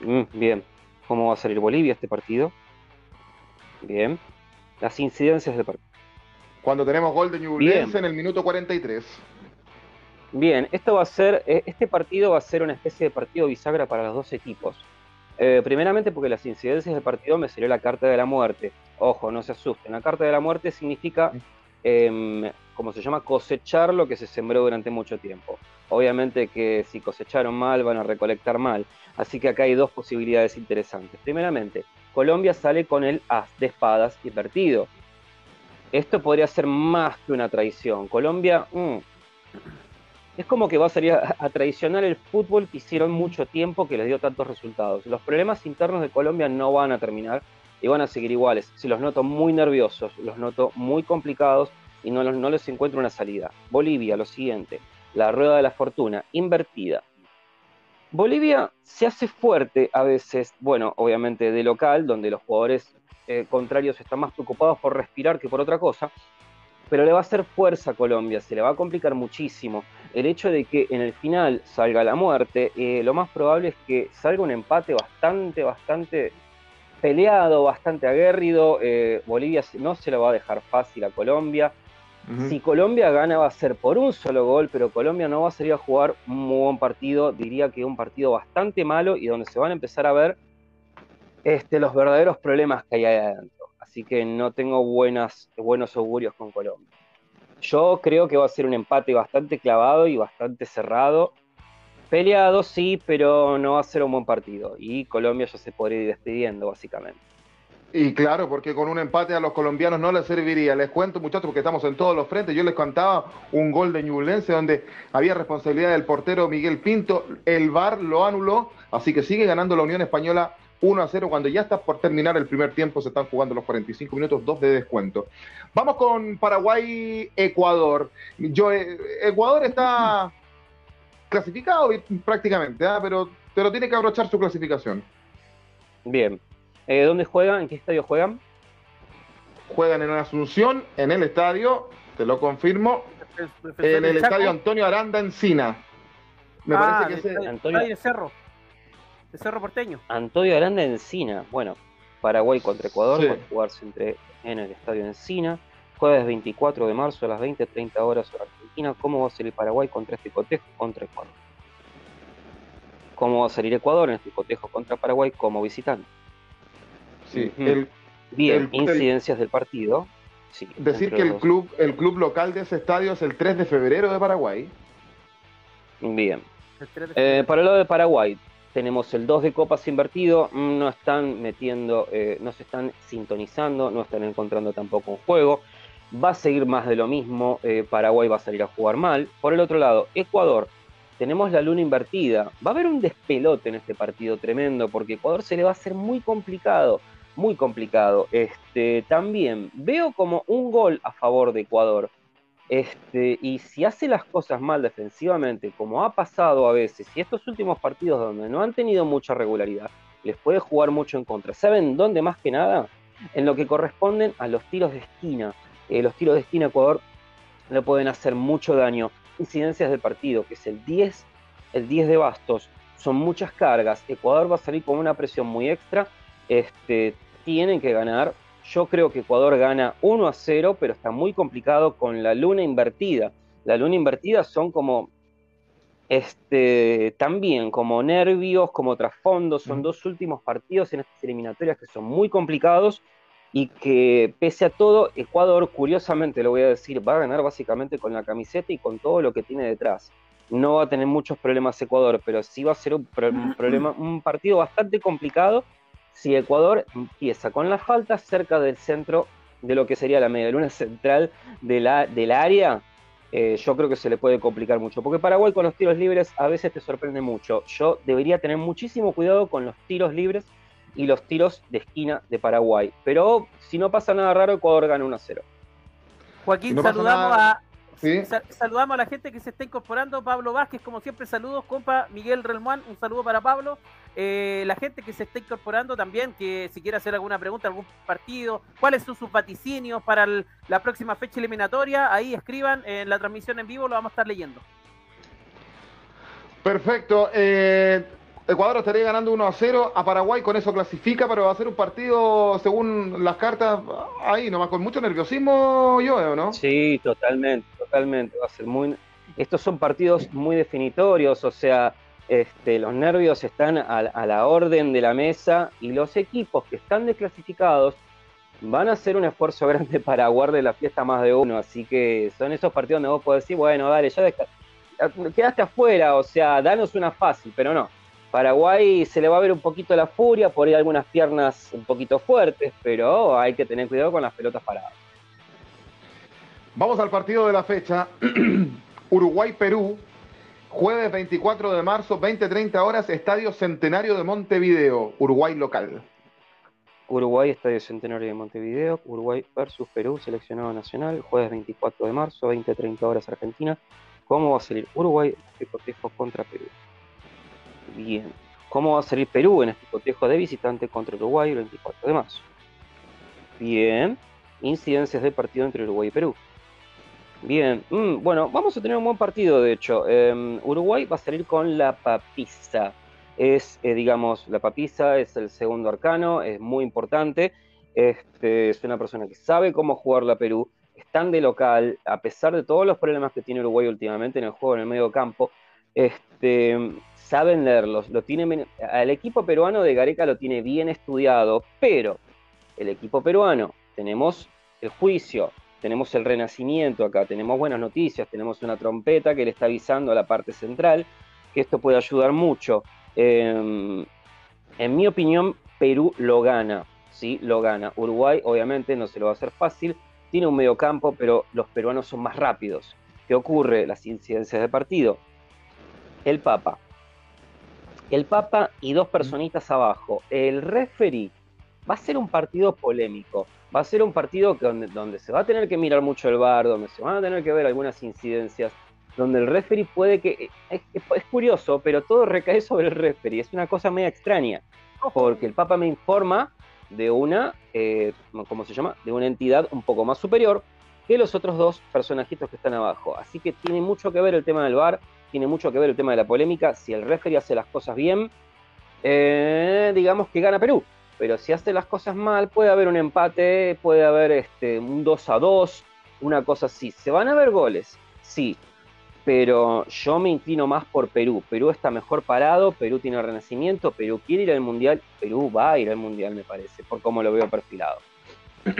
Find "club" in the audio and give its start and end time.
171.36-171.68, 171.96-172.18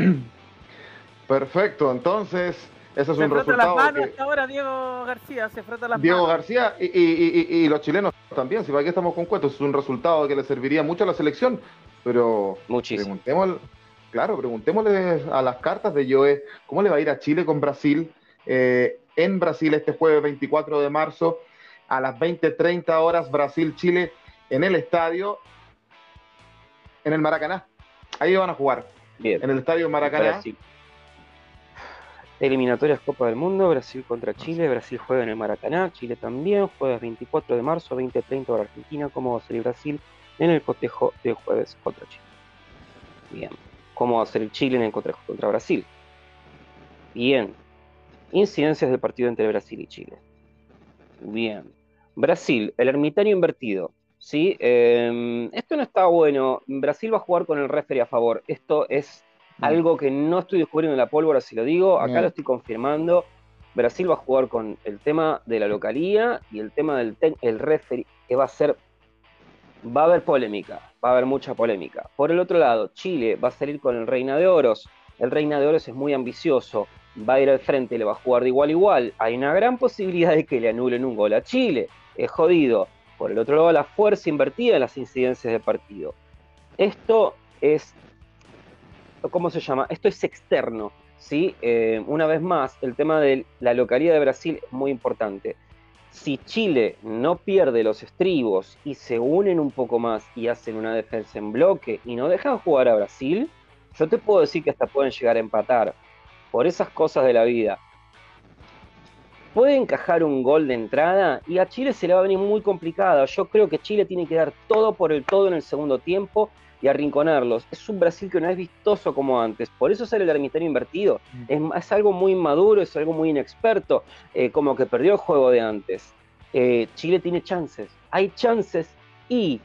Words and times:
Perfecto, 1.27 1.91
entonces 1.91 2.71
ese 2.97 3.13
es 3.13 3.19
un 3.19 3.31
resultado. 3.31 3.77
Las 3.77 3.93
manos 3.93 4.09
ahora 4.19 4.47
Diego 4.47 5.05
García, 5.05 5.51
se 5.51 5.63
frota 5.63 5.87
las 5.87 6.01
Diego 6.01 6.27
García 6.27 6.75
y, 6.81 7.69
los 7.69 7.83
chilenos 7.83 8.15
también, 8.35 8.65
si 8.65 8.73
para 8.73 8.83
qué 8.83 8.89
estamos 8.89 9.15
con 9.15 9.27
cuentos, 9.27 9.55
es 9.55 9.61
un 9.61 9.75
resultado 9.75 10.27
que 10.27 10.35
le 10.35 10.43
serviría 10.43 10.83
mucho 10.83 11.05
a 11.05 11.07
la 11.07 11.15
selección, 11.15 11.61
pero 12.03 12.57
Muchísimo. 12.69 13.05
preguntémosle, 13.05 13.59
claro, 14.11 14.39
preguntémosle 14.39 15.25
a 15.31 15.43
las 15.43 15.57
cartas 15.57 15.93
de 15.93 16.11
Joe, 16.11 16.43
¿cómo 16.67 16.83
le 16.83 16.89
va 16.89 16.97
a 16.97 17.01
ir 17.01 17.11
a 17.11 17.19
Chile 17.19 17.45
con 17.45 17.61
Brasil? 17.61 18.11
Eh, 18.47 18.99
en 19.15 19.41
Brasil 19.41 19.75
este 19.75 19.93
jueves 19.93 20.23
24 20.23 20.81
de 20.81 20.89
marzo 20.89 21.41
a 21.89 22.01
las 22.01 22.19
20:30 22.19 22.99
horas 23.01 23.31
Brasil-Chile 23.31 24.13
en 24.49 24.65
el 24.65 24.75
estadio, 24.75 25.39
en 27.05 27.13
el 27.13 27.21
Maracaná. 27.21 27.67
Ahí 28.19 28.35
van 28.37 28.51
a 28.51 28.55
jugar. 28.55 28.87
Bien. 29.19 29.43
En 29.43 29.51
el 29.51 29.59
estadio 29.59 29.89
Maracaná. 29.91 30.41
Eliminatorias 32.39 33.01
Copa 33.01 33.27
del 33.27 33.37
Mundo, 33.37 33.71
Brasil 33.71 34.05
contra 34.07 34.35
Chile, 34.35 34.69
Brasil 34.69 34.99
juega 34.99 35.23
en 35.23 35.31
el 35.31 35.37
Maracaná, 35.37 35.91
Chile 35.93 36.17
también, 36.17 36.67
jueves 36.67 37.01
24 37.01 37.57
de 37.57 37.63
marzo, 37.63 37.97
20.30 37.97 38.49
hora 38.51 38.63
Argentina, 38.65 39.09
¿cómo 39.09 39.33
va 39.33 39.39
a 39.39 39.43
salir 39.43 39.63
Brasil 39.63 39.99
en 40.39 40.51
el 40.51 40.63
cotejo 40.63 41.15
de 41.25 41.33
jueves 41.33 41.79
contra 41.83 42.07
Chile? 42.07 42.25
Bien, 43.31 43.51
¿cómo 43.95 44.19
va 44.19 44.25
a 44.25 44.27
ser 44.27 44.51
Chile 44.51 44.77
en 44.77 44.83
el 44.83 44.93
cotejo 44.93 45.19
contra 45.27 45.49
Brasil? 45.49 45.87
Bien, 47.15 47.55
incidencias 48.33 48.91
del 48.91 49.01
partido 49.01 49.31
entre 49.31 49.49
Brasil 49.49 49.81
y 49.81 49.87
Chile. 49.87 50.19
Bien, 51.21 51.73
Brasil, 52.15 52.75
el 52.77 52.89
ermitaño 52.89 53.31
invertido, 53.31 53.95
¿sí? 54.19 54.57
Em, 54.61 55.49
esto 55.55 55.77
no 55.77 55.83
está 55.83 56.05
bueno, 56.05 56.61
Brasil 56.67 57.15
va 57.15 57.17
a 57.17 57.21
jugar 57.21 57.47
con 57.47 57.59
el 57.59 57.71
referee 57.71 58.03
a 58.03 58.07
favor, 58.07 58.45
esto 58.47 58.87
es 58.91 59.26
algo 59.61 59.97
que 59.97 60.11
no 60.11 60.41
estoy 60.41 60.59
descubriendo 60.59 60.95
en 60.95 60.99
la 60.99 61.09
pólvora, 61.09 61.41
si 61.41 61.57
lo 61.57 61.65
digo, 61.65 61.99
acá 62.01 62.21
lo 62.21 62.29
estoy 62.29 62.45
confirmando. 62.45 63.25
Brasil 63.75 64.09
va 64.09 64.15
a 64.15 64.19
jugar 64.19 64.49
con 64.49 64.79
el 64.85 64.99
tema 64.99 65.43
de 65.47 65.61
la 65.61 65.69
localía 65.69 66.41
y 66.51 66.61
el 66.61 66.73
tema 66.73 66.99
del 66.99 67.17
el 67.43 67.59
referee, 67.59 68.07
que 68.27 68.37
va 68.37 68.45
a 68.45 68.49
ser, 68.49 68.77
va 69.95 70.03
a 70.03 70.05
haber 70.05 70.25
polémica, 70.25 70.81
va 71.05 71.11
a 71.11 71.13
haber 71.13 71.27
mucha 71.27 71.55
polémica. 71.55 72.09
Por 72.17 72.31
el 72.31 72.39
otro 72.39 72.59
lado, 72.59 72.91
Chile 72.95 73.37
va 73.37 73.49
a 73.49 73.51
salir 73.51 73.81
con 73.81 73.97
el 73.97 74.07
Reina 74.07 74.37
de 74.37 74.47
Oros. 74.47 74.89
El 75.19 75.31
Reina 75.31 75.61
de 75.61 75.67
Oros 75.67 75.87
es 75.89 75.95
muy 75.95 76.15
ambicioso, 76.15 76.89
va 77.29 77.35
a 77.35 77.41
ir 77.41 77.51
al 77.51 77.59
frente, 77.59 77.99
le 77.99 78.05
va 78.05 78.13
a 78.13 78.17
jugar 78.17 78.43
de 78.43 78.49
igual 78.49 78.69
a 78.69 78.73
igual. 78.73 79.15
Hay 79.19 79.37
una 79.37 79.55
gran 79.55 79.79
posibilidad 79.79 80.35
de 80.35 80.47
que 80.47 80.61
le 80.61 80.71
anulen 80.71 81.05
un 81.05 81.17
gol 81.17 81.35
a 81.35 81.43
Chile. 81.43 81.89
Es 82.17 82.31
jodido. 82.31 82.89
Por 83.19 83.31
el 83.31 83.39
otro 83.39 83.57
lado, 83.57 83.73
la 83.73 83.85
fuerza 83.85 84.29
invertida 84.29 84.75
en 84.75 84.81
las 84.81 84.97
incidencias 84.99 85.53
de 85.53 85.61
partido. 85.61 86.15
Esto 86.77 87.35
es 87.61 87.95
¿cómo 89.31 89.51
se 89.51 89.61
llama? 89.61 89.87
Esto 89.89 90.09
es 90.09 90.23
externo, 90.25 90.93
¿sí? 91.19 91.55
Eh, 91.63 92.03
una 92.07 92.27
vez 92.27 92.41
más, 92.41 92.77
el 92.83 92.95
tema 92.95 93.21
de 93.21 93.47
la 93.61 93.75
localidad 93.75 94.15
de 94.15 94.21
Brasil 94.21 94.61
es 94.63 94.73
muy 94.73 94.91
importante. 94.91 95.57
Si 96.11 96.39
Chile 96.39 96.97
no 97.03 97.37
pierde 97.37 97.83
los 97.83 98.03
estribos 98.03 98.79
y 98.85 98.95
se 98.95 99.19
unen 99.19 99.61
un 99.61 99.71
poco 99.71 99.99
más 99.99 100.27
y 100.35 100.49
hacen 100.49 100.77
una 100.77 100.95
defensa 100.95 101.39
en 101.39 101.53
bloque 101.53 102.01
y 102.05 102.17
no 102.17 102.29
dejan 102.29 102.59
jugar 102.59 102.89
a 102.89 102.97
Brasil, 102.97 103.51
yo 103.99 104.09
te 104.09 104.19
puedo 104.19 104.41
decir 104.41 104.63
que 104.63 104.71
hasta 104.71 104.87
pueden 104.87 105.11
llegar 105.11 105.37
a 105.37 105.41
empatar. 105.41 105.95
por 106.51 106.67
esas 106.67 106.89
cosas 106.89 107.25
de 107.27 107.35
la 107.35 107.45
vida, 107.45 107.79
puede 109.53 109.77
encajar 109.77 110.23
un 110.23 110.43
gol 110.43 110.69
de 110.69 110.75
entrada 110.75 111.43
y 111.47 111.59
a 111.59 111.67
Chile 111.67 111.93
se 111.93 112.07
le 112.07 112.15
va 112.15 112.21
a 112.21 112.23
venir 112.23 112.39
muy 112.39 112.63
complicada. 112.63 113.25
Yo 113.27 113.47
creo 113.47 113.69
que 113.69 113.79
Chile 113.79 114.07
tiene 114.07 114.27
que 114.27 114.37
dar 114.37 114.53
todo 114.69 114.93
por 114.95 115.13
el 115.13 115.25
todo 115.25 115.49
en 115.49 115.55
el 115.55 115.63
segundo 115.63 115.99
tiempo 115.99 116.51
y 116.83 116.89
arrinconarlos. 116.89 117.67
Es 117.71 117.89
un 117.89 117.99
Brasil 117.99 118.31
que 118.31 118.41
no 118.41 118.49
es 118.49 118.57
vistoso 118.57 119.15
como 119.15 119.41
antes, 119.41 119.71
por 119.79 119.91
eso 119.91 120.07
sale 120.07 120.25
el 120.25 120.31
ermitaño 120.31 120.67
invertido. 120.67 121.21
Mm. 121.49 121.73
Es, 121.75 121.93
algo 121.93 122.13
muy 122.13 122.33
inmaduro, 122.33 122.83
es 122.83 122.97
algo 122.97 123.13
muy 123.13 123.31
inexperto, 123.31 124.05
eh, 124.35 124.51
como 124.51 124.77
que 124.77 124.87
perdió 124.87 125.13
el 125.13 125.19
juego 125.19 125.51
de 125.51 125.61
antes. 125.61 126.13
Eh, 126.53 126.89
Chile 126.95 127.19
tiene 127.19 127.43
chances, 127.43 127.91
hay 128.11 128.31
chances 128.31 128.89
y 129.29 129.61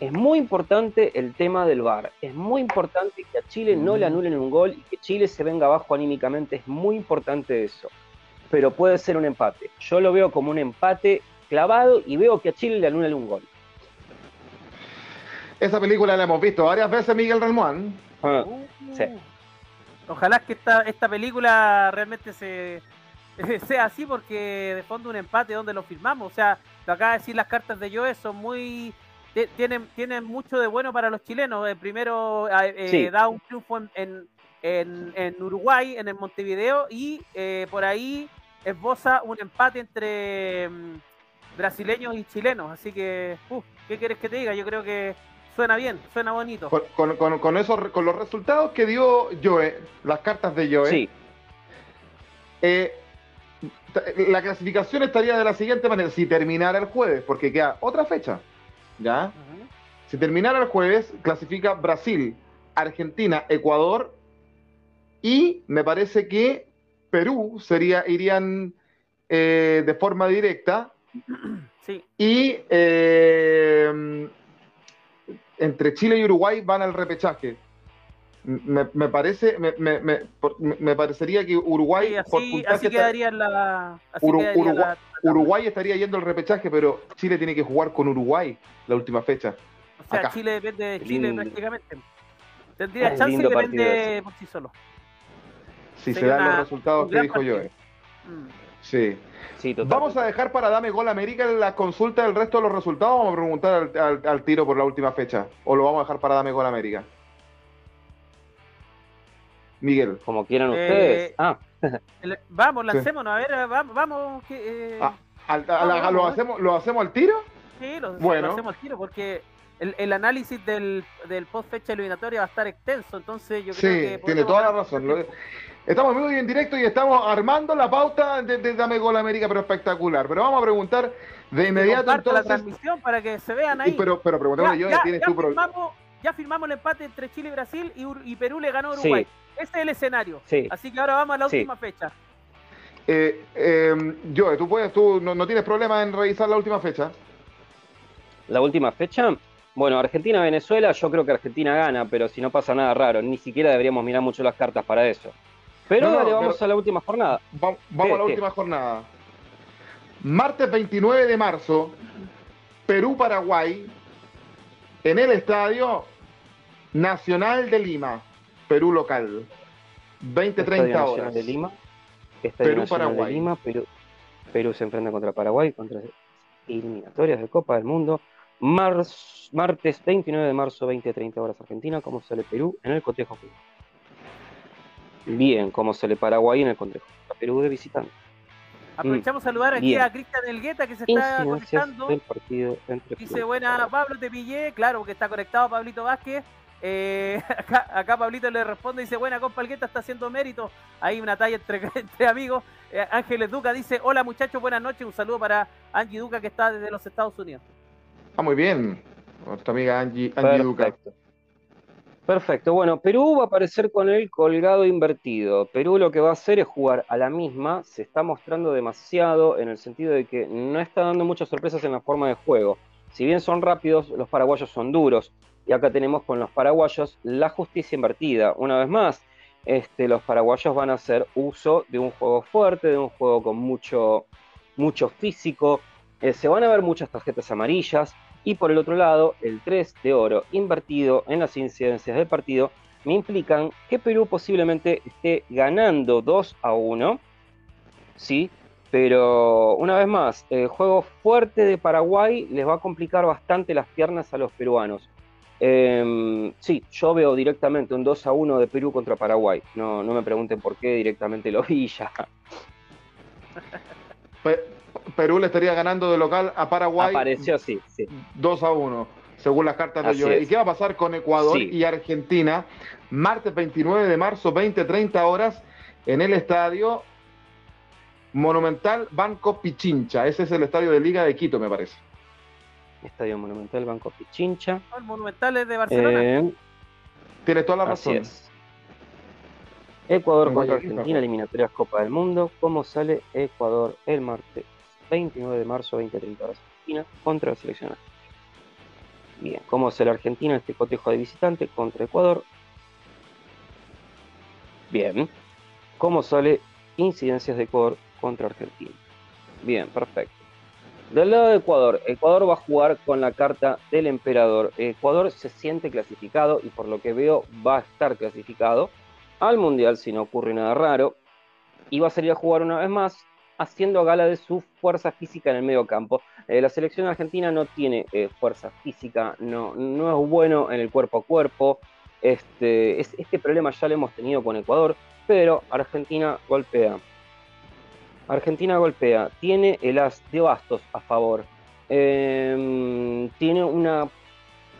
es 0.00 0.12
muy 0.12 0.38
importante 0.38 1.18
el 1.18 1.34
tema 1.34 1.66
del 1.66 1.82
VAR. 1.82 2.10
Es 2.22 2.34
muy 2.34 2.62
importante 2.62 3.22
que 3.30 3.38
a 3.38 3.42
Chile 3.48 3.76
no 3.76 3.98
le 3.98 4.06
mm. 4.06 4.12
anulen 4.12 4.38
un 4.38 4.50
gol 4.50 4.72
y 4.72 4.80
que 4.88 4.96
Chile 4.96 5.28
se 5.28 5.44
venga 5.44 5.66
abajo 5.66 5.94
anímicamente. 5.94 6.56
Es 6.56 6.66
muy 6.66 6.96
importante 6.96 7.64
eso. 7.64 7.88
Pero 8.50 8.70
puede 8.70 8.96
ser 8.96 9.18
un 9.18 9.26
empate. 9.26 9.70
Yo 9.78 10.00
lo 10.00 10.12
veo 10.12 10.32
como 10.32 10.50
un 10.50 10.58
empate 10.58 11.20
clavado 11.50 12.02
y 12.06 12.16
veo 12.16 12.40
que 12.40 12.48
a 12.48 12.52
Chile 12.52 12.80
le 12.80 12.86
anulen 12.86 13.12
un 13.12 13.28
gol. 13.28 13.42
Esa 15.60 15.78
película 15.78 16.16
la 16.16 16.24
hemos 16.24 16.40
visto 16.40 16.64
varias 16.64 16.90
veces, 16.90 17.14
Miguel 17.14 17.38
Ramón. 17.38 17.94
Ah, 18.22 18.44
sí. 18.94 19.04
Ojalá 20.08 20.38
que 20.38 20.54
esta, 20.54 20.80
esta 20.82 21.06
película 21.06 21.90
realmente 21.92 22.32
se, 22.32 22.82
sea 23.66 23.84
así, 23.84 24.06
porque 24.06 24.72
de 24.76 24.82
fondo 24.82 25.10
un 25.10 25.16
empate 25.16 25.52
donde 25.52 25.74
lo 25.74 25.82
firmamos. 25.82 26.32
O 26.32 26.34
sea, 26.34 26.58
lo 26.86 26.94
acaba 26.94 27.12
de 27.12 27.18
decir 27.18 27.36
las 27.36 27.46
cartas 27.46 27.78
de 27.78 27.94
Joe, 27.94 28.14
son 28.14 28.36
muy. 28.36 28.94
Tienen, 29.56 29.86
tienen 29.94 30.24
mucho 30.24 30.58
de 30.58 30.66
bueno 30.66 30.92
para 30.94 31.10
los 31.10 31.22
chilenos. 31.22 31.68
Eh, 31.68 31.76
primero 31.76 32.48
eh, 32.48 33.10
da 33.12 33.28
un 33.28 33.38
triunfo 33.40 33.76
en, 33.94 34.26
en, 34.62 35.12
en, 35.14 35.42
Uruguay, 35.42 35.94
en 35.96 36.08
el 36.08 36.14
Montevideo, 36.14 36.86
y 36.90 37.20
eh, 37.34 37.68
por 37.70 37.84
ahí 37.84 38.28
esboza 38.64 39.22
un 39.22 39.38
empate 39.40 39.78
entre 39.78 40.68
mm, 40.68 40.94
brasileños 41.56 42.16
y 42.16 42.24
chilenos. 42.24 42.72
Así 42.72 42.92
que, 42.92 43.36
¿qué 43.86 43.98
quieres 43.98 44.18
que 44.18 44.28
te 44.28 44.36
diga? 44.36 44.54
Yo 44.54 44.64
creo 44.64 44.82
que 44.82 45.14
Suena 45.56 45.76
bien, 45.76 45.98
suena 46.12 46.32
bonito. 46.32 46.70
Con, 46.70 47.16
con, 47.16 47.38
con, 47.38 47.56
eso, 47.56 47.92
con 47.92 48.04
los 48.04 48.16
resultados 48.16 48.70
que 48.72 48.86
dio 48.86 49.28
Joe, 49.42 49.78
las 50.04 50.20
cartas 50.20 50.54
de 50.54 50.74
Joe, 50.74 50.88
sí. 50.88 51.08
Eh, 52.62 52.92
la 54.28 54.42
clasificación 54.42 55.02
estaría 55.02 55.36
de 55.36 55.44
la 55.44 55.54
siguiente 55.54 55.88
manera, 55.88 56.10
si 56.10 56.26
terminara 56.26 56.78
el 56.78 56.86
jueves, 56.86 57.22
porque 57.26 57.52
queda 57.52 57.76
otra 57.80 58.04
fecha, 58.04 58.40
¿ya? 58.98 59.32
Si 60.06 60.16
terminara 60.16 60.58
el 60.58 60.66
jueves, 60.66 61.12
clasifica 61.22 61.74
Brasil, 61.74 62.36
Argentina, 62.74 63.44
Ecuador 63.48 64.14
y 65.22 65.62
me 65.66 65.84
parece 65.84 66.28
que 66.28 66.66
Perú 67.10 67.60
sería, 67.60 68.04
irían 68.06 68.72
eh, 69.28 69.82
de 69.84 69.94
forma 69.94 70.28
directa. 70.28 70.92
Sí. 71.82 72.04
Y 72.16 72.58
eh, 72.70 74.28
entre 75.60 75.94
Chile 75.94 76.18
y 76.18 76.24
Uruguay 76.24 76.62
van 76.62 76.82
al 76.82 76.94
repechaje. 76.94 77.56
Me, 78.42 79.08
parece, 79.08 79.58
me, 79.58 79.74
me, 79.76 80.96
parecería 80.96 81.44
que 81.44 81.54
Uruguay 81.54 82.16
así, 82.16 82.62
quedaría 82.88 83.30
la, 83.30 84.00
Uruguay, 85.22 85.66
estaría 85.66 85.96
yendo 85.96 86.16
al 86.16 86.22
repechaje, 86.22 86.70
pero 86.70 87.02
Chile 87.16 87.36
tiene 87.36 87.54
que 87.54 87.62
jugar 87.62 87.92
con 87.92 88.08
Uruguay 88.08 88.56
la 88.86 88.94
última 88.94 89.20
fecha. 89.20 89.54
O 90.08 90.10
sea, 90.10 90.30
Chile 90.30 90.52
depende 90.52 90.84
de 90.84 91.00
Chile 91.04 91.34
prácticamente. 91.34 91.98
Tendría 92.78 93.14
chance 93.14 93.36
que 93.36 93.48
depende 93.48 94.20
por 94.24 94.32
sí 94.32 94.46
solo. 94.46 94.72
Si 95.96 96.14
se 96.14 96.24
dan 96.24 96.46
los 96.46 96.58
resultados 96.60 97.10
que 97.10 97.20
dijo 97.20 97.42
yo. 97.42 97.58
Mm. 97.58 98.69
Sí. 98.82 99.18
Vamos 99.86 100.16
a 100.16 100.24
dejar 100.24 100.52
para 100.52 100.70
Dame 100.70 100.90
Gol 100.90 101.08
América 101.08 101.44
la 101.46 101.74
consulta 101.74 102.22
del 102.22 102.34
resto 102.34 102.58
de 102.58 102.62
los 102.64 102.72
resultados. 102.72 103.18
Vamos 103.18 103.32
a 103.32 103.36
preguntar 103.36 104.24
al, 104.26 104.42
tiro 104.42 104.64
por 104.64 104.76
la 104.76 104.84
última 104.84 105.12
fecha. 105.12 105.46
¿O 105.64 105.76
lo 105.76 105.84
vamos 105.84 106.00
a 106.00 106.02
dejar 106.04 106.18
para 106.18 106.36
Dame 106.36 106.52
Gol 106.52 106.66
América? 106.66 107.04
Miguel. 109.80 110.18
Como 110.24 110.46
quieran 110.46 110.72
eh, 110.72 110.72
ustedes. 110.72 111.34
Ah. 111.82 111.98
vamos, 112.50 112.84
lancémonos. 112.84 113.32
A 113.32 113.36
ver, 113.36 113.66
vamos. 113.66 113.94
vamos 113.94 114.44
eh, 114.50 115.00
ah, 115.00 116.10
¿lo, 116.10 116.26
hacemos, 116.26 116.60
¿Lo 116.60 116.76
hacemos 116.76 117.00
al 117.00 117.10
tiro? 117.10 117.42
Sí, 117.78 117.98
lo, 117.98 118.16
hacemos 118.50 118.74
al 118.74 118.80
tiro 118.82 118.98
porque 118.98 119.40
el, 119.78 120.12
análisis 120.12 120.64
del, 120.66 121.02
del 121.26 121.46
post 121.46 121.70
fecha 121.70 121.94
eliminatoria 121.94 122.40
va 122.40 122.44
a 122.44 122.48
estar 122.48 122.66
extenso. 122.66 123.16
Entonces, 123.16 123.64
yo 123.64 123.72
creo 123.72 123.92
que. 123.92 124.16
Sí, 124.18 124.24
tiene 124.26 124.44
toda 124.44 124.60
la 124.60 124.72
razón. 124.72 125.24
Estamos 125.90 126.14
muy 126.14 126.36
en 126.36 126.46
directo 126.46 126.78
y 126.78 126.84
estamos 126.84 127.20
armando 127.26 127.74
la 127.74 127.90
pauta 127.90 128.42
de, 128.42 128.74
Dame 128.74 128.96
Gol 128.96 129.16
América, 129.16 129.48
pero 129.48 129.58
espectacular. 129.58 130.28
Pero 130.28 130.42
vamos 130.42 130.60
a 130.60 130.62
preguntar 130.62 131.12
de 131.50 131.66
inmediato 131.66 132.12
entonces. 132.12 132.32
la 132.32 132.42
transmisión 132.44 133.00
para 133.00 133.20
que 133.20 133.40
se 133.40 133.52
vean 133.54 133.80
ahí. 133.80 133.96
pero, 133.98 134.20
pero 134.20 134.38
preguntémosle 134.38 134.78
yo, 134.78 134.88
ya, 134.88 135.02
tienes 135.02 135.20
tu 135.22 135.34
firmamos, 135.34 135.94
ya 136.22 136.32
firmamos 136.32 136.68
el 136.68 136.74
empate 136.74 137.06
entre 137.06 137.28
Chile 137.32 137.48
y 137.48 137.50
Brasil 137.50 137.92
y, 138.24 138.36
Perú 138.36 138.60
le 138.60 138.70
ganó 138.70 138.90
a 138.90 138.92
Uruguay. 138.92 139.26
Ese 139.56 139.64
es 139.64 139.82
el 139.82 139.88
escenario. 139.88 140.40
Así 140.70 140.92
que 140.92 141.00
ahora 141.00 141.14
vamos 141.14 141.34
a 141.34 141.38
la 141.38 141.46
última 141.46 141.74
fecha. 141.74 142.12
Eh, 143.04 143.46
eh, 143.56 144.14
Joe, 144.36 144.56
tú 144.56 144.68
puedes, 144.68 144.92
tú 144.92 145.20
no, 145.20 145.34
no 145.34 145.44
tienes 145.44 145.64
problema 145.64 146.04
en 146.04 146.12
revisar 146.12 146.48
la 146.48 146.56
última 146.56 146.78
fecha. 146.78 147.10
La 148.46 148.60
última 148.60 148.92
fecha, 148.92 149.36
bueno, 149.74 149.98
Argentina-Venezuela, 149.98 150.92
yo 150.92 151.10
creo 151.10 151.24
que 151.24 151.32
Argentina 151.32 151.74
gana, 151.74 152.04
pero 152.04 152.28
si 152.28 152.40
no 152.40 152.50
pasa 152.50 152.76
nada 152.76 152.94
raro, 152.94 153.20
ni 153.22 153.38
siquiera 153.38 153.70
deberíamos 153.72 154.04
mirar 154.04 154.22
mucho 154.22 154.44
las 154.44 154.54
cartas 154.54 154.84
para 154.84 155.08
eso. 155.08 155.32
Pero 155.90 156.12
dale, 156.12 156.32
vamos 156.32 156.62
a 156.62 156.66
la 156.68 156.76
última 156.76 157.00
jornada. 157.00 157.40
vamos 157.50 157.80
a 157.98 158.16
la 158.16 158.24
última 158.24 158.50
jornada. 158.50 159.02
Martes 160.22 160.70
29 160.70 161.26
de 161.26 161.36
marzo, 161.36 161.90
Perú-Paraguay, 162.86 163.90
en 165.02 165.18
el 165.18 165.32
estadio 165.32 166.04
Nacional 166.92 167.70
de 167.70 167.80
Lima, 167.80 168.22
Perú 168.68 168.92
local. 168.92 169.44
20-30 170.22 171.04
horas. 171.08 171.34
de 171.34 171.42
Lima. 171.42 171.72
Perú-Paraguay. 172.56 173.34
Lima, 173.34 173.56
Perú, 173.56 173.84
Perú 174.52 174.72
se 174.72 174.84
enfrenta 174.84 175.10
contra 175.10 175.32
Paraguay, 175.32 175.72
contra 175.72 176.02
eliminatorias 176.68 177.40
de 177.40 177.48
Copa 177.48 177.74
del 177.74 177.84
Mundo. 177.84 178.20
martes 178.60 180.04
29 180.06 180.46
de 180.46 180.54
marzo, 180.54 180.88
20-30 180.88 181.36
horas 181.38 181.60
Argentina. 181.60 182.00
¿Cómo 182.00 182.22
sale 182.22 182.44
Perú 182.44 182.78
en 182.84 182.92
el 182.92 183.02
cotejo? 183.02 183.36
Bien 185.26 185.70
como 185.70 185.94
se 185.94 186.08
le 186.08 186.16
Paraguay 186.16 186.62
en 186.62 186.68
el 186.68 186.76
contexto 186.76 187.10
a 187.30 187.34
Perú 187.34 187.60
de 187.60 187.68
visitante. 187.68 188.10
Aprovechamos 188.96 189.42
a 189.42 189.44
saludar 189.44 189.74
aquí 189.74 189.96
a 189.96 190.10
Cristian 190.12 190.42
Elgueta 190.46 190.86
que 190.86 190.94
se 190.94 191.04
está 191.06 191.42
conectando. 191.42 192.08
Dice, 193.18 193.42
buena, 193.42 193.88
Pablo, 193.90 194.18
te 194.18 194.30
pillé. 194.30 194.72
Claro, 194.72 195.04
que 195.04 195.12
está 195.12 195.28
conectado 195.28 195.70
Pablito 195.70 196.04
Vázquez. 196.04 196.44
Eh, 196.82 197.42
acá, 197.94 198.16
Pablito 198.16 198.50
le 198.50 198.64
responde, 198.64 199.02
dice, 199.02 199.16
buena 199.16 199.40
compa 199.40 199.62
Elgueta, 199.62 199.86
está 199.86 200.00
haciendo 200.00 200.28
mérito. 200.28 200.70
Ahí 201.00 201.20
una 201.20 201.36
talla 201.36 201.56
entre, 201.56 201.80
entre 201.94 202.26
amigos. 202.26 202.62
Eh, 202.92 203.06
Ángeles 203.10 203.50
Duca 203.50 203.72
dice, 203.72 204.00
hola 204.02 204.22
muchachos, 204.22 204.60
buenas 204.60 204.82
noches. 204.82 205.06
Un 205.06 205.12
saludo 205.12 205.38
para 205.38 205.68
Angie 205.92 206.18
Duca 206.18 206.40
que 206.40 206.48
está 206.48 206.70
desde 206.70 206.90
los 206.90 207.06
Estados 207.06 207.38
Unidos. 207.38 207.62
Ah, 208.36 208.42
muy 208.42 208.54
bien. 208.54 209.02
Nuestra 209.46 209.72
amiga 209.72 210.00
Angie, 210.00 210.32
Angie 210.36 210.62
Duca. 210.62 210.94
Perfecto. 212.30 212.74
Bueno, 212.74 213.00
Perú 213.00 213.38
va 213.38 213.42
a 213.42 213.46
aparecer 213.46 213.90
con 213.90 214.08
el 214.08 214.30
colgado 214.30 214.84
invertido. 214.84 215.66
Perú 215.66 215.98
lo 215.98 216.12
que 216.12 216.20
va 216.20 216.28
a 216.28 216.34
hacer 216.34 216.60
es 216.60 216.66
jugar 216.68 217.04
a 217.08 217.16
la 217.16 217.28
misma. 217.28 217.82
Se 217.82 218.02
está 218.02 218.22
mostrando 218.22 218.72
demasiado 218.72 219.58
en 219.58 219.68
el 219.68 219.78
sentido 219.78 220.12
de 220.12 220.26
que 220.26 220.46
no 220.46 220.78
está 220.78 221.02
dando 221.02 221.24
muchas 221.24 221.48
sorpresas 221.48 221.82
en 221.82 221.90
la 221.90 222.00
forma 222.00 222.28
de 222.28 222.34
juego. 222.34 222.78
Si 223.10 223.26
bien 223.26 223.40
son 223.40 223.62
rápidos, 223.62 224.10
los 224.10 224.28
paraguayos 224.28 224.70
son 224.70 224.92
duros. 224.92 225.32
Y 225.66 225.72
acá 225.72 225.90
tenemos 225.90 226.22
con 226.22 226.38
los 226.38 226.48
paraguayos 226.52 227.18
la 227.24 227.48
justicia 227.48 227.96
invertida. 227.96 228.54
Una 228.56 228.78
vez 228.78 228.88
más, 228.88 229.20
este, 229.66 230.06
los 230.06 230.22
paraguayos 230.22 230.72
van 230.72 230.90
a 230.90 230.94
hacer 230.94 231.26
uso 231.34 231.84
de 231.88 231.98
un 231.98 232.12
juego 232.12 232.42
fuerte, 232.42 232.86
de 232.86 232.98
un 232.98 233.08
juego 233.08 233.42
con 233.42 233.56
mucho, 233.56 234.26
físico. 235.18 235.80
Eh, 236.20 236.32
se 236.32 236.46
van 236.46 236.62
a 236.62 236.68
ver 236.68 236.82
muchas 236.82 237.10
tarjetas 237.10 237.50
amarillas. 237.50 238.14
Y 238.44 238.54
por 238.54 238.70
el 238.70 238.78
otro 238.78 238.96
lado, 238.96 239.34
el 239.42 239.60
3 239.62 239.94
de 240.02 240.14
oro 240.14 240.44
invertido 240.52 241.24
en 241.28 241.40
las 241.40 241.56
incidencias 241.56 242.16
del 242.16 242.26
partido 242.26 242.70
me 243.04 243.14
implican 243.14 243.70
que 243.88 243.98
Perú 243.98 244.26
posiblemente 244.26 245.02
esté 245.04 245.44
ganando 245.48 246.22
2 246.22 246.56
a 246.62 246.72
1. 246.74 247.18
Sí, 248.16 248.50
pero 248.90 249.76
una 249.76 249.98
vez 249.98 250.06
más, 250.06 250.46
el 250.50 250.68
juego 250.68 251.02
fuerte 251.22 251.64
de 251.64 251.78
Paraguay 251.78 252.46
les 252.50 252.66
va 252.66 252.74
a 252.74 252.78
complicar 252.78 253.24
bastante 253.24 253.72
las 253.74 253.86
piernas 253.86 254.32
a 254.34 254.38
los 254.38 254.52
peruanos. 254.52 255.08
Em, 255.60 256.52
sí, 256.58 256.82
yo 256.90 257.12
veo 257.12 257.34
directamente 257.34 257.94
un 257.94 258.02
2 258.02 258.26
a 258.26 258.32
1 258.32 258.58
de 258.58 258.66
Perú 258.66 258.92
contra 258.92 259.16
Paraguay. 259.16 259.62
No, 259.74 260.02
no 260.02 260.14
me 260.14 260.22
pregunten 260.22 260.60
por 260.60 260.76
qué, 260.76 260.94
directamente 260.94 261.52
lo 261.52 261.62
vi 261.62 261.86
ya. 261.86 262.10
Perú 265.16 265.38
le 265.38 265.46
estaría 265.46 265.74
ganando 265.74 266.10
de 266.10 266.18
local 266.18 266.52
a 266.56 266.68
Paraguay. 266.68 267.10
Apareció, 267.10 267.58
sí, 267.58 267.80
sí. 267.88 268.06
2 268.34 268.62
a 268.62 268.72
1, 268.72 269.08
según 269.36 269.66
las 269.66 269.76
cartas 269.76 270.04
de 270.16 270.22
Joe. 270.22 270.40
¿Y 270.40 270.46
qué 270.46 270.56
va 270.56 270.62
a 270.62 270.66
pasar 270.66 270.96
con 270.96 271.14
Ecuador 271.14 271.58
y 271.58 271.84
Argentina? 271.84 272.64
Martes 273.10 273.54
29 273.54 274.06
de 274.06 274.16
marzo, 274.16 274.54
20-30 274.54 275.22
horas, 275.22 275.62
en 276.06 276.22
el 276.22 276.32
estadio 276.32 277.02
Monumental 278.32 279.08
Banco 279.10 279.60
Pichincha. 279.60 280.26
Ese 280.26 280.44
es 280.44 280.52
el 280.52 280.62
estadio 280.62 280.90
de 280.90 281.00
Liga 281.00 281.24
de 281.24 281.34
Quito, 281.34 281.58
me 281.58 281.68
parece. 281.68 281.96
Estadio 283.02 283.38
Monumental 283.38 283.84
Banco 283.84 284.10
Pichincha. 284.10 284.80
el 284.96 285.04
Monumental 285.04 285.56
es 285.56 285.68
de 285.68 285.76
Barcelona. 285.76 286.22
Eh, 286.22 286.52
Tienes 287.44 287.64
toda 287.64 287.78
la 287.78 287.84
razón. 287.86 288.22
Ecuador 290.08 290.52
contra 290.52 290.74
Argentina, 290.76 291.18
eliminatorias 291.18 291.70
Copa 291.70 292.02
del 292.02 292.10
Mundo. 292.10 292.50
¿Cómo 292.60 292.84
sale 292.84 293.22
Ecuador 293.32 293.96
el 294.06 294.20
martes 294.20 294.64
29 295.10 295.58
de 295.58 295.64
marzo, 295.64 295.96
2030 295.96 296.44
horas 296.44 296.58
Argentina, 296.58 297.04
contra 297.24 297.50
la 297.50 297.56
selección 297.56 297.96
Bien, 299.40 299.60
¿cómo 299.68 299.90
sale 299.90 300.10
Argentina 300.10 300.56
este 300.56 300.74
cotejo 300.74 301.10
de 301.10 301.16
visitante 301.16 301.66
contra 301.68 302.04
Ecuador? 302.04 302.44
Bien. 304.90 305.28
¿Cómo 305.98 306.22
sale 306.22 306.60
incidencias 306.96 307.56
de 307.56 307.64
Ecuador 307.64 307.96
contra 308.20 308.46
Argentina? 308.46 308.90
Bien, 309.62 309.88
perfecto. 309.88 310.34
Del 311.10 311.30
lado 311.30 311.48
de 311.48 311.56
Ecuador, 311.56 312.00
Ecuador 312.06 312.48
va 312.48 312.54
a 312.54 312.56
jugar 312.56 312.98
con 313.04 313.20
la 313.20 313.32
carta 313.32 313.78
del 313.90 314.06
emperador. 314.06 314.72
Ecuador 314.76 315.30
se 315.30 315.48
siente 315.48 315.90
clasificado 315.90 316.60
y 316.62 316.68
por 316.68 316.86
lo 316.86 317.00
que 317.00 317.12
veo 317.12 317.44
va 317.66 317.78
a 317.78 317.80
estar 317.80 318.16
clasificado 318.16 318.90
al 319.40 319.58
Mundial 319.58 319.96
si 319.96 320.12
no 320.12 320.22
ocurre 320.22 320.54
nada 320.54 320.74
raro. 320.74 321.16
Y 321.88 321.98
va 321.98 322.08
a 322.08 322.10
salir 322.10 322.30
a 322.30 322.36
jugar 322.36 322.62
una 322.62 322.78
vez 322.78 322.88
más 322.88 323.18
haciendo 323.60 324.04
gala 324.04 324.26
de 324.26 324.36
su 324.36 324.62
fuerza 324.80 325.12
física 325.12 325.50
en 325.50 325.56
el 325.56 325.62
medio 325.62 325.86
campo. 325.86 326.22
Eh, 326.48 326.62
la 326.62 326.70
selección 326.70 327.06
argentina 327.06 327.52
no 327.52 327.66
tiene 327.66 328.06
eh, 328.10 328.30
fuerza 328.40 328.70
física, 328.82 329.36
no, 329.38 329.74
es 329.74 330.28
bueno 330.28 330.72
en 330.72 330.80
el 330.80 330.90
cuerpo 330.90 331.18
a 331.18 331.22
cuerpo. 331.22 331.78
Este, 332.22 332.98
este 333.00 333.38
problema 333.38 333.70
ya 333.70 333.88
lo 333.88 333.94
hemos 333.94 334.12
tenido 334.12 334.42
con 334.42 334.56
Ecuador, 334.56 334.96
pero 335.26 335.62
Argentina 335.70 336.38
golpea 336.48 336.96
Argentina 338.28 338.78
golpea, 338.78 339.30
tiene 339.40 339.78
el 339.82 339.98
as 339.98 340.22
de 340.30 340.40
bastos 340.40 340.80
a 340.92 341.00
favor, 341.00 341.44
em, 341.88 343.28
tiene, 343.38 343.64
una, 343.64 344.08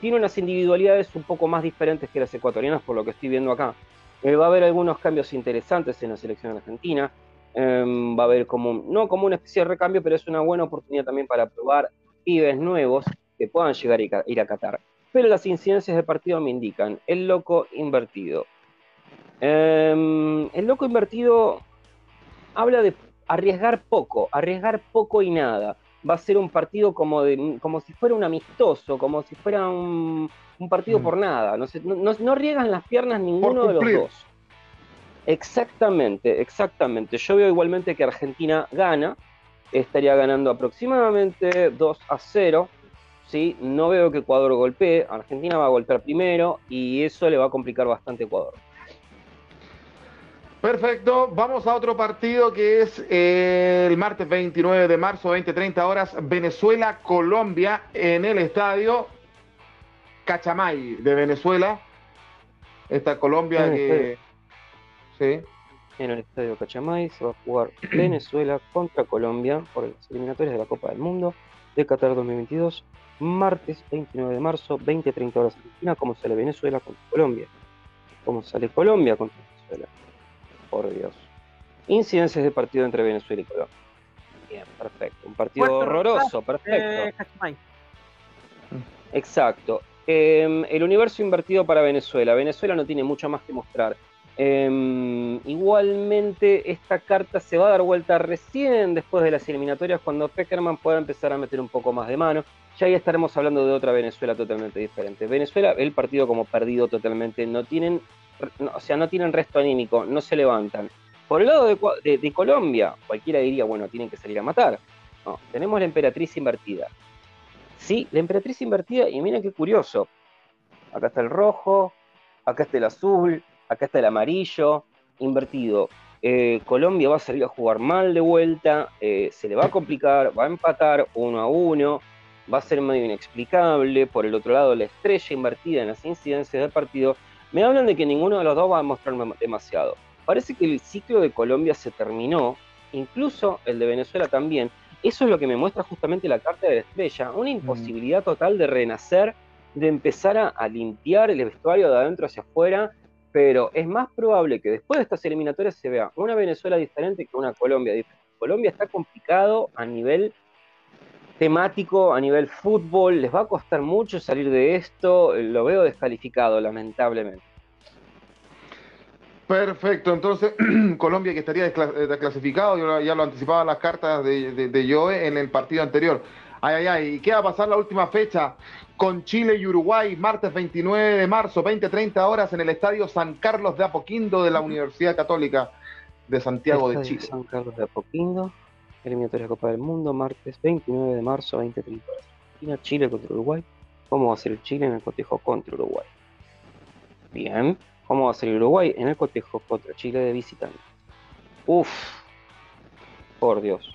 tiene 0.00 0.16
unas 0.16 0.38
individualidades 0.38 1.14
un 1.16 1.24
poco 1.24 1.48
más 1.48 1.62
diferentes 1.62 2.08
que 2.10 2.20
las 2.20 2.32
ecuatorianas, 2.32 2.80
por 2.82 2.94
lo 2.94 3.04
que 3.04 3.10
estoy 3.10 3.28
viendo 3.28 3.50
acá. 3.50 3.74
Eh, 4.22 4.36
va 4.36 4.44
a 4.44 4.48
haber 4.48 4.62
algunos 4.62 4.98
cambios 4.98 5.32
interesantes 5.32 6.00
en 6.02 6.10
la 6.10 6.16
selección 6.16 6.56
argentina. 6.56 7.10
Em, 7.54 8.16
va 8.16 8.24
a 8.24 8.26
haber 8.26 8.46
como, 8.46 8.84
no 8.86 9.08
como 9.08 9.26
una 9.26 9.36
especie 9.36 9.62
de 9.62 9.68
recambio, 9.68 10.02
pero 10.02 10.14
es 10.14 10.26
una 10.28 10.40
buena 10.40 10.64
oportunidad 10.64 11.04
también 11.04 11.26
para 11.26 11.46
probar 11.46 11.90
pibes 12.24 12.56
nuevos 12.56 13.04
que 13.38 13.48
puedan 13.48 13.74
llegar 13.74 14.00
a 14.00 14.22
ir 14.26 14.40
a 14.40 14.46
Qatar. 14.46 14.80
Pero 15.12 15.26
las 15.26 15.44
incidencias 15.46 15.96
del 15.96 16.04
partido 16.04 16.40
me 16.40 16.50
indican 16.50 17.00
el 17.06 17.26
loco 17.26 17.66
invertido. 17.72 18.46
Em, 19.40 20.48
el 20.52 20.66
loco 20.66 20.84
invertido 20.84 21.60
habla 22.54 22.82
de 22.82 22.94
arriesgar 23.26 23.82
poco, 23.82 24.28
arriesgar 24.30 24.80
poco 24.92 25.22
y 25.22 25.30
nada. 25.30 25.76
Va 26.08 26.14
a 26.14 26.18
ser 26.18 26.38
un 26.38 26.50
partido 26.50 26.94
como, 26.94 27.22
de, 27.22 27.58
como 27.60 27.80
si 27.80 27.92
fuera 27.92 28.14
un 28.14 28.22
amistoso, 28.22 28.96
como 28.96 29.22
si 29.22 29.34
fuera 29.34 29.68
un, 29.68 30.30
partido 30.68 31.00
mm. 31.00 31.02
por 31.02 31.16
nada. 31.16 31.56
No, 31.56 31.66
no, 31.84 32.12
no, 32.12 32.34
riegan 32.36 32.70
las 32.70 32.86
piernas 32.86 33.20
ninguno 33.20 33.66
de 33.66 33.74
los 33.74 33.92
dos. 33.92 34.26
Exactamente, 35.30 36.40
exactamente. 36.40 37.16
Yo 37.16 37.36
veo 37.36 37.46
igualmente 37.46 37.94
que 37.94 38.02
Argentina 38.02 38.66
gana, 38.72 39.16
estaría 39.70 40.16
ganando 40.16 40.50
aproximadamente 40.50 41.70
2 41.70 42.00
a 42.08 42.18
0. 42.18 42.68
¿sí? 43.28 43.56
No 43.60 43.90
veo 43.90 44.10
que 44.10 44.18
Ecuador 44.18 44.52
golpee, 44.54 45.06
Argentina 45.08 45.56
va 45.56 45.66
a 45.66 45.68
golpear 45.68 46.02
primero 46.02 46.58
y 46.68 47.04
eso 47.04 47.30
le 47.30 47.36
va 47.36 47.44
a 47.44 47.48
complicar 47.48 47.86
bastante 47.86 48.24
a 48.24 48.26
Ecuador. 48.26 48.54
Perfecto, 50.60 51.28
vamos 51.32 51.64
a 51.68 51.76
otro 51.76 51.96
partido 51.96 52.52
que 52.52 52.82
es 52.82 52.98
eh, 53.08 53.86
el 53.88 53.96
martes 53.96 54.28
29 54.28 54.88
de 54.88 54.96
marzo, 54.96 55.34
20-30 55.34 55.78
horas, 55.84 56.16
Venezuela-Colombia 56.22 57.82
en 57.94 58.24
el 58.24 58.38
estadio 58.38 59.06
Cachamay 60.24 60.96
de 60.96 61.14
Venezuela. 61.14 61.80
Esta 62.88 63.20
Colombia 63.20 63.72
que... 63.72 64.18
Sí. 64.18 64.29
En 65.20 66.10
el 66.10 66.20
estadio 66.20 66.56
Cachamay 66.56 67.10
se 67.10 67.24
va 67.24 67.32
a 67.32 67.44
jugar 67.44 67.70
Venezuela 67.92 68.60
contra 68.72 69.04
Colombia 69.04 69.62
por 69.74 69.84
las 69.84 70.10
eliminatorias 70.10 70.54
de 70.54 70.58
la 70.58 70.66
Copa 70.66 70.88
del 70.88 70.98
Mundo 70.98 71.34
de 71.76 71.86
Qatar 71.86 72.14
2022, 72.14 72.84
martes 73.20 73.84
29 73.90 74.34
de 74.34 74.40
marzo, 74.40 74.78
20-30 74.78 75.36
horas 75.36 75.56
Argentina, 75.56 75.94
como 75.94 76.14
sale 76.16 76.34
Venezuela 76.34 76.80
contra 76.80 77.02
Colombia. 77.10 77.46
¿Cómo 78.24 78.42
sale 78.42 78.68
Colombia 78.68 79.16
contra 79.16 79.36
Venezuela? 79.68 79.88
por 80.70 80.88
Dios. 80.94 81.12
Incidencias 81.88 82.44
de 82.44 82.50
partido 82.50 82.84
entre 82.84 83.02
Venezuela 83.02 83.42
y 83.42 83.44
Colombia. 83.44 83.76
Bien, 84.48 84.64
perfecto. 84.78 85.28
Un 85.28 85.34
partido 85.34 85.78
horroroso, 85.78 86.42
perfecto. 86.42 87.24
Exacto. 89.12 89.82
Em, 90.06 90.64
el 90.70 90.82
universo 90.82 91.22
invertido 91.22 91.64
para 91.66 91.82
Venezuela. 91.82 92.34
Venezuela 92.34 92.74
no 92.74 92.86
tiene 92.86 93.04
mucho 93.04 93.28
más 93.28 93.42
que 93.42 93.52
mostrar. 93.52 93.96
Em, 94.42 95.38
igualmente, 95.44 96.70
esta 96.70 96.98
carta 96.98 97.40
se 97.40 97.58
va 97.58 97.66
a 97.66 97.70
dar 97.72 97.82
vuelta 97.82 98.16
recién 98.16 98.94
después 98.94 99.22
de 99.22 99.30
las 99.30 99.46
eliminatorias, 99.50 100.00
cuando 100.00 100.28
Peckerman 100.28 100.78
pueda 100.78 100.96
empezar 100.96 101.30
a 101.34 101.36
meter 101.36 101.60
un 101.60 101.68
poco 101.68 101.92
más 101.92 102.08
de 102.08 102.16
mano. 102.16 102.42
Ya 102.78 102.86
ahí 102.86 102.94
estaremos 102.94 103.36
hablando 103.36 103.66
de 103.66 103.72
otra 103.72 103.92
Venezuela 103.92 104.34
totalmente 104.34 104.80
diferente. 104.80 105.26
Venezuela, 105.26 105.72
el 105.72 105.92
partido 105.92 106.26
como 106.26 106.46
perdido 106.46 106.88
totalmente. 106.88 107.46
No 107.46 107.64
tienen 107.64 108.00
o 108.72 108.80
sea, 108.80 108.96
no 108.96 109.10
tienen 109.10 109.30
resto 109.30 109.58
anímico, 109.58 110.06
no 110.06 110.22
se 110.22 110.36
levantan. 110.36 110.88
Por 111.28 111.42
el 111.42 111.48
lado 111.48 111.66
de, 111.66 112.32
Colombia, 112.32 112.94
cualquiera 113.06 113.40
diría, 113.40 113.64
bueno, 113.64 113.88
tienen 113.88 114.08
que 114.08 114.16
salir 114.16 114.38
a 114.38 114.42
matar. 114.42 114.78
Tenemos 115.52 115.78
la 115.78 115.84
emperatriz 115.84 116.34
invertida. 116.38 116.86
Sí, 117.76 118.08
la 118.10 118.20
emperatriz 118.20 118.62
invertida, 118.62 119.06
y 119.06 119.20
miren 119.20 119.42
qué 119.42 119.52
curioso. 119.52 120.08
Acá 120.94 121.08
está 121.08 121.20
el 121.20 121.28
rojo, 121.28 121.92
acá 122.46 122.62
está 122.62 122.78
el 122.78 122.84
azul, 122.84 123.44
acá 123.70 123.86
está 123.86 124.00
el 124.00 124.04
amarillo, 124.04 124.84
invertido. 125.20 125.88
Eh, 126.20 126.60
Colombia 126.66 127.08
va 127.08 127.16
a 127.16 127.20
salir 127.20 127.44
a 127.44 127.48
jugar 127.48 127.78
mal 127.78 128.12
de 128.12 128.20
vuelta, 128.20 128.90
eh, 129.00 129.30
se 129.32 129.48
le 129.48 129.54
va 129.54 129.66
a 129.66 129.70
complicar, 129.70 130.38
va 130.38 130.44
a 130.44 130.48
empatar 130.48 131.06
uno 131.14 131.40
a 131.40 131.46
uno, 131.46 132.02
va 132.52 132.58
a 132.58 132.62
ser 132.62 132.80
medio 132.80 133.04
inexplicable. 133.04 134.06
Por 134.06 134.26
el 134.26 134.34
otro 134.34 134.52
lado, 134.52 134.74
la 134.74 134.84
estrella 134.84 135.34
invertida 135.34 135.82
en 135.82 135.88
las 135.88 136.04
incidencias 136.04 136.60
del 136.60 136.72
partido 136.72 137.16
me 137.52 137.64
hablan 137.64 137.86
de 137.86 137.96
que 137.96 138.04
ninguno 138.04 138.38
de 138.38 138.44
los 138.44 138.54
dos 138.54 138.70
va 138.70 138.80
a 138.80 138.82
mostrar 138.82 139.14
demasiado. 139.40 139.96
Parece 140.26 140.54
que 140.54 140.64
el 140.64 140.80
ciclo 140.80 141.20
de 141.20 141.30
Colombia 141.30 141.74
se 141.74 141.90
terminó, 141.90 142.56
incluso 142.92 143.60
el 143.64 143.78
de 143.78 143.86
Venezuela 143.86 144.28
también. 144.28 144.70
Eso 145.02 145.24
es 145.24 145.30
lo 145.30 145.38
que 145.38 145.46
me 145.46 145.56
muestra 145.56 145.82
justamente 145.82 146.28
la 146.28 146.40
carta 146.40 146.66
de 146.66 146.74
la 146.74 146.80
estrella, 146.82 147.30
una 147.30 147.50
imposibilidad 147.50 148.22
total 148.22 148.58
de 148.58 148.66
renacer, 148.66 149.34
de 149.74 149.88
empezar 149.88 150.36
a, 150.36 150.68
limpiar 150.68 151.30
el 151.30 151.44
vestuario 151.44 151.90
de 151.90 151.96
adentro 151.96 152.26
hacia 152.26 152.42
afuera, 152.42 152.90
pero 153.32 153.70
es 153.74 153.86
más 153.86 154.08
probable 154.14 154.60
que 154.60 154.70
después 154.70 154.98
de 154.98 155.02
estas 155.02 155.24
eliminatorias 155.24 155.74
se 155.76 155.88
vea 155.88 156.10
una 156.16 156.34
Venezuela 156.34 156.76
diferente 156.76 157.26
que 157.26 157.36
una 157.36 157.52
Colombia 157.52 157.92
diferente. 157.92 158.24
Colombia 158.38 158.70
está 158.70 158.86
complicado 158.86 159.70
a 159.74 159.84
nivel 159.84 160.32
temático 161.40 162.12
a 162.12 162.20
nivel 162.20 162.48
fútbol, 162.48 163.22
les 163.22 163.34
va 163.34 163.40
a 163.40 163.46
costar 163.46 163.80
mucho 163.80 164.20
salir 164.20 164.50
de 164.50 164.76
esto, 164.76 165.34
lo 165.34 165.64
veo 165.64 165.82
descalificado 165.82 166.60
lamentablemente. 166.60 167.42
Perfecto, 169.46 170.12
entonces 170.12 170.54
Colombia 170.98 171.32
que 171.32 171.38
estaría 171.38 171.66
eh, 171.66 171.72
desclasificado, 172.06 173.00
ya 173.00 173.14
lo 173.14 173.22
anticipaban 173.22 173.68
las 173.68 173.78
cartas 173.78 174.22
de, 174.22 174.86
Joe 174.86 175.26
en 175.26 175.38
el 175.38 175.50
partido 175.50 175.82
anterior. 175.82 176.22
Ay, 176.62 176.74
ay, 176.74 176.86
ay, 176.86 177.14
¿y 177.14 177.20
qué 177.20 177.32
va 177.32 177.38
a 177.38 177.42
pasar 177.42 177.68
la 177.68 177.76
última 177.76 178.06
fecha 178.08 178.54
con 178.96 179.24
Chile 179.24 179.56
y 179.56 179.66
Uruguay, 179.66 180.14
martes 180.16 180.52
29 180.52 181.18
de 181.18 181.26
marzo, 181.26 181.64
20-30 181.64 182.16
horas 182.28 182.52
en 182.52 182.60
el 182.60 182.68
Estadio 182.68 183.08
San 183.08 183.34
Carlos 183.34 183.78
de 183.78 183.84
Apoquindo 183.84 184.42
de 184.42 184.50
la 184.50 184.60
Universidad 184.60 185.16
Católica 185.16 185.70
de 186.28 186.40
Santiago 186.40 186.90
de 186.90 187.00
Chile? 187.00 187.22
San 187.22 187.44
Carlos 187.44 187.74
de 187.76 187.84
Apoquindo, 187.84 188.52
eliminatoria 189.04 189.48
Copa 189.48 189.70
del 189.70 189.78
Mundo, 189.78 190.12
martes 190.12 190.60
29 190.62 191.14
de 191.14 191.22
marzo, 191.22 191.62
20.30 191.62 192.00
horas. 192.06 192.82
Chile 192.82 193.08
contra 193.08 193.32
Uruguay. 193.32 193.64
¿Cómo 194.10 194.28
va 194.28 194.34
a 194.34 194.36
ser 194.36 194.60
Chile 194.62 194.86
en 194.86 194.92
el 194.92 195.02
cotejo 195.02 195.38
contra 195.38 195.74
Uruguay? 195.74 196.06
Bien. 197.32 197.78
¿Cómo 198.06 198.26
va 198.26 198.32
a 198.32 198.34
ser 198.34 198.54
Uruguay 198.54 198.92
en 198.98 199.08
el 199.08 199.16
cotejo 199.16 199.60
contra 199.60 199.94
Chile 199.94 200.18
de 200.18 200.32
visitante? 200.32 200.76
Uf. 201.64 201.88
Por 203.38 203.62
Dios. 203.62 203.94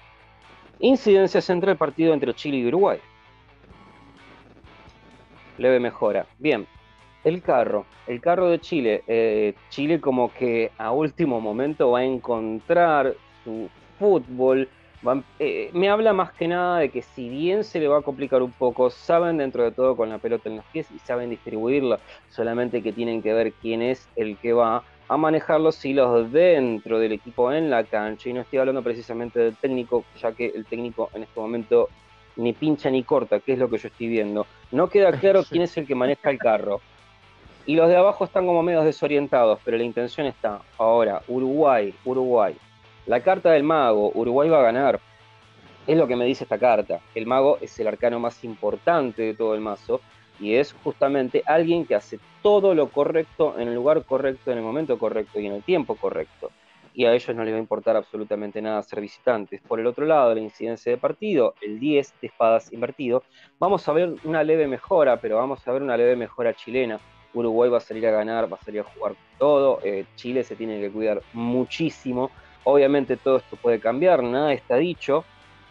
Incidencias 0.79 1.49
entre 1.49 1.71
el 1.71 1.77
partido 1.77 2.13
entre 2.13 2.33
Chile 2.33 2.57
y 2.57 2.67
Uruguay. 2.67 2.99
Leve 5.57 5.79
mejora. 5.79 6.25
Bien. 6.37 6.67
El 7.23 7.41
carro. 7.41 7.85
El 8.07 8.21
carro 8.21 8.49
de 8.49 8.59
Chile. 8.59 9.03
Eh, 9.07 9.53
Chile 9.69 9.99
como 9.99 10.31
que 10.33 10.71
a 10.77 10.91
último 10.91 11.39
momento 11.41 11.91
va 11.91 11.99
a 11.99 12.03
encontrar 12.03 13.15
su 13.43 13.69
fútbol 13.97 14.67
eh, 15.39 15.69
me 15.73 15.89
habla 15.89 16.13
más 16.13 16.31
que 16.33 16.47
nada 16.47 16.79
de 16.79 16.89
que 16.89 17.01
si 17.01 17.29
bien 17.29 17.63
se 17.63 17.79
le 17.79 17.87
va 17.87 17.99
a 17.99 18.01
complicar 18.01 18.41
un 18.41 18.51
poco, 18.51 18.89
saben 18.89 19.37
dentro 19.37 19.63
de 19.63 19.71
todo 19.71 19.95
con 19.95 20.09
la 20.09 20.17
pelota 20.17 20.49
en 20.49 20.57
los 20.57 20.65
pies 20.65 20.87
y 20.91 20.99
saben 20.99 21.29
distribuirla, 21.29 21.99
solamente 22.29 22.81
que 22.81 22.91
tienen 22.91 23.21
que 23.21 23.33
ver 23.33 23.53
quién 23.53 23.81
es 23.81 24.09
el 24.15 24.37
que 24.37 24.53
va 24.53 24.83
a 25.07 25.17
manejar 25.17 25.59
los 25.59 25.83
hilos 25.85 26.31
dentro 26.31 26.99
del 26.99 27.13
equipo 27.13 27.51
en 27.51 27.69
la 27.69 27.83
cancha. 27.83 28.29
Y 28.29 28.33
no 28.33 28.41
estoy 28.41 28.59
hablando 28.59 28.81
precisamente 28.81 29.39
del 29.39 29.55
técnico, 29.55 30.03
ya 30.19 30.31
que 30.31 30.47
el 30.47 30.65
técnico 30.65 31.09
en 31.13 31.23
este 31.23 31.39
momento 31.39 31.89
ni 32.37 32.53
pincha 32.53 32.89
ni 32.89 33.03
corta, 33.03 33.39
que 33.39 33.53
es 33.53 33.59
lo 33.59 33.69
que 33.69 33.77
yo 33.77 33.87
estoy 33.87 34.07
viendo. 34.07 34.45
No 34.71 34.89
queda 34.89 35.11
claro 35.19 35.43
quién 35.47 35.63
es 35.63 35.77
el 35.77 35.87
que 35.87 35.95
maneja 35.95 36.29
el 36.29 36.37
carro. 36.37 36.81
Y 37.67 37.75
los 37.75 37.87
de 37.87 37.95
abajo 37.95 38.25
están 38.25 38.45
como 38.45 38.61
medio 38.61 38.83
desorientados, 38.83 39.59
pero 39.65 39.77
la 39.77 39.83
intención 39.83 40.27
está. 40.27 40.61
Ahora, 40.77 41.21
Uruguay, 41.27 41.93
Uruguay. 42.03 42.55
La 43.07 43.21
carta 43.21 43.51
del 43.51 43.63
mago, 43.63 44.11
Uruguay 44.13 44.49
va 44.49 44.59
a 44.59 44.63
ganar. 44.63 44.99
Es 45.87 45.97
lo 45.97 46.07
que 46.07 46.15
me 46.15 46.25
dice 46.25 46.43
esta 46.43 46.57
carta. 46.57 46.99
El 47.13 47.25
mago 47.25 47.57
es 47.61 47.79
el 47.79 47.87
arcano 47.87 48.19
más 48.19 48.43
importante 48.43 49.21
de 49.21 49.33
todo 49.33 49.55
el 49.55 49.61
mazo 49.61 50.01
y 50.39 50.55
es 50.55 50.73
justamente 50.83 51.43
alguien 51.45 51.85
que 51.85 51.95
hace 51.95 52.19
todo 52.45 52.75
lo 52.75 52.89
correcto 52.89 53.55
en 53.57 53.69
el 53.69 53.73
lugar 53.73 54.03
correcto, 54.05 54.51
en 54.51 54.59
el 54.59 54.63
momento 54.63 54.99
correcto 54.99 55.39
y 55.39 55.47
en 55.47 55.53
el 55.53 55.63
tiempo 55.63 55.95
correcto. 55.95 56.51
Y 56.93 57.05
a 57.05 57.11
ellos 57.11 57.35
no 57.35 57.43
les 57.43 57.51
va 57.51 57.57
a 57.57 57.59
importar 57.59 57.95
absolutamente 57.95 58.61
nada 58.61 58.83
ser 58.83 59.01
visitantes. 59.01 59.61
Por 59.61 59.79
el 59.79 59.87
otro 59.87 60.05
lado, 60.05 60.35
la 60.35 60.41
incidencia 60.41 60.91
de 60.91 60.99
partido, 60.99 61.55
el 61.59 61.79
10 61.79 62.13
de 62.21 62.27
espadas 62.27 62.71
invertido, 62.71 63.23
vamos 63.57 63.89
a 63.89 63.93
ver 63.93 64.13
una 64.25 64.43
leve 64.43 64.67
mejora, 64.67 65.19
pero 65.19 65.37
vamos 65.37 65.67
a 65.67 65.71
ver 65.71 65.81
una 65.81 65.97
leve 65.97 66.15
mejora 66.15 66.53
chilena. 66.53 66.99
Uruguay 67.33 67.71
va 67.71 67.79
a 67.79 67.81
salir 67.81 68.05
a 68.05 68.11
ganar, 68.11 68.53
va 68.53 68.57
a 68.61 68.63
salir 68.63 68.81
a 68.81 68.83
jugar 68.83 69.15
todo. 69.39 69.79
Eh, 69.83 70.05
Chile 70.15 70.43
se 70.43 70.55
tiene 70.55 70.79
que 70.79 70.91
cuidar 70.91 71.23
muchísimo. 71.33 72.29
Obviamente 72.63 73.17
todo 73.17 73.37
esto 73.37 73.55
puede 73.55 73.79
cambiar, 73.79 74.21
nada 74.21 74.53
está 74.53 74.75
dicho 74.75 75.25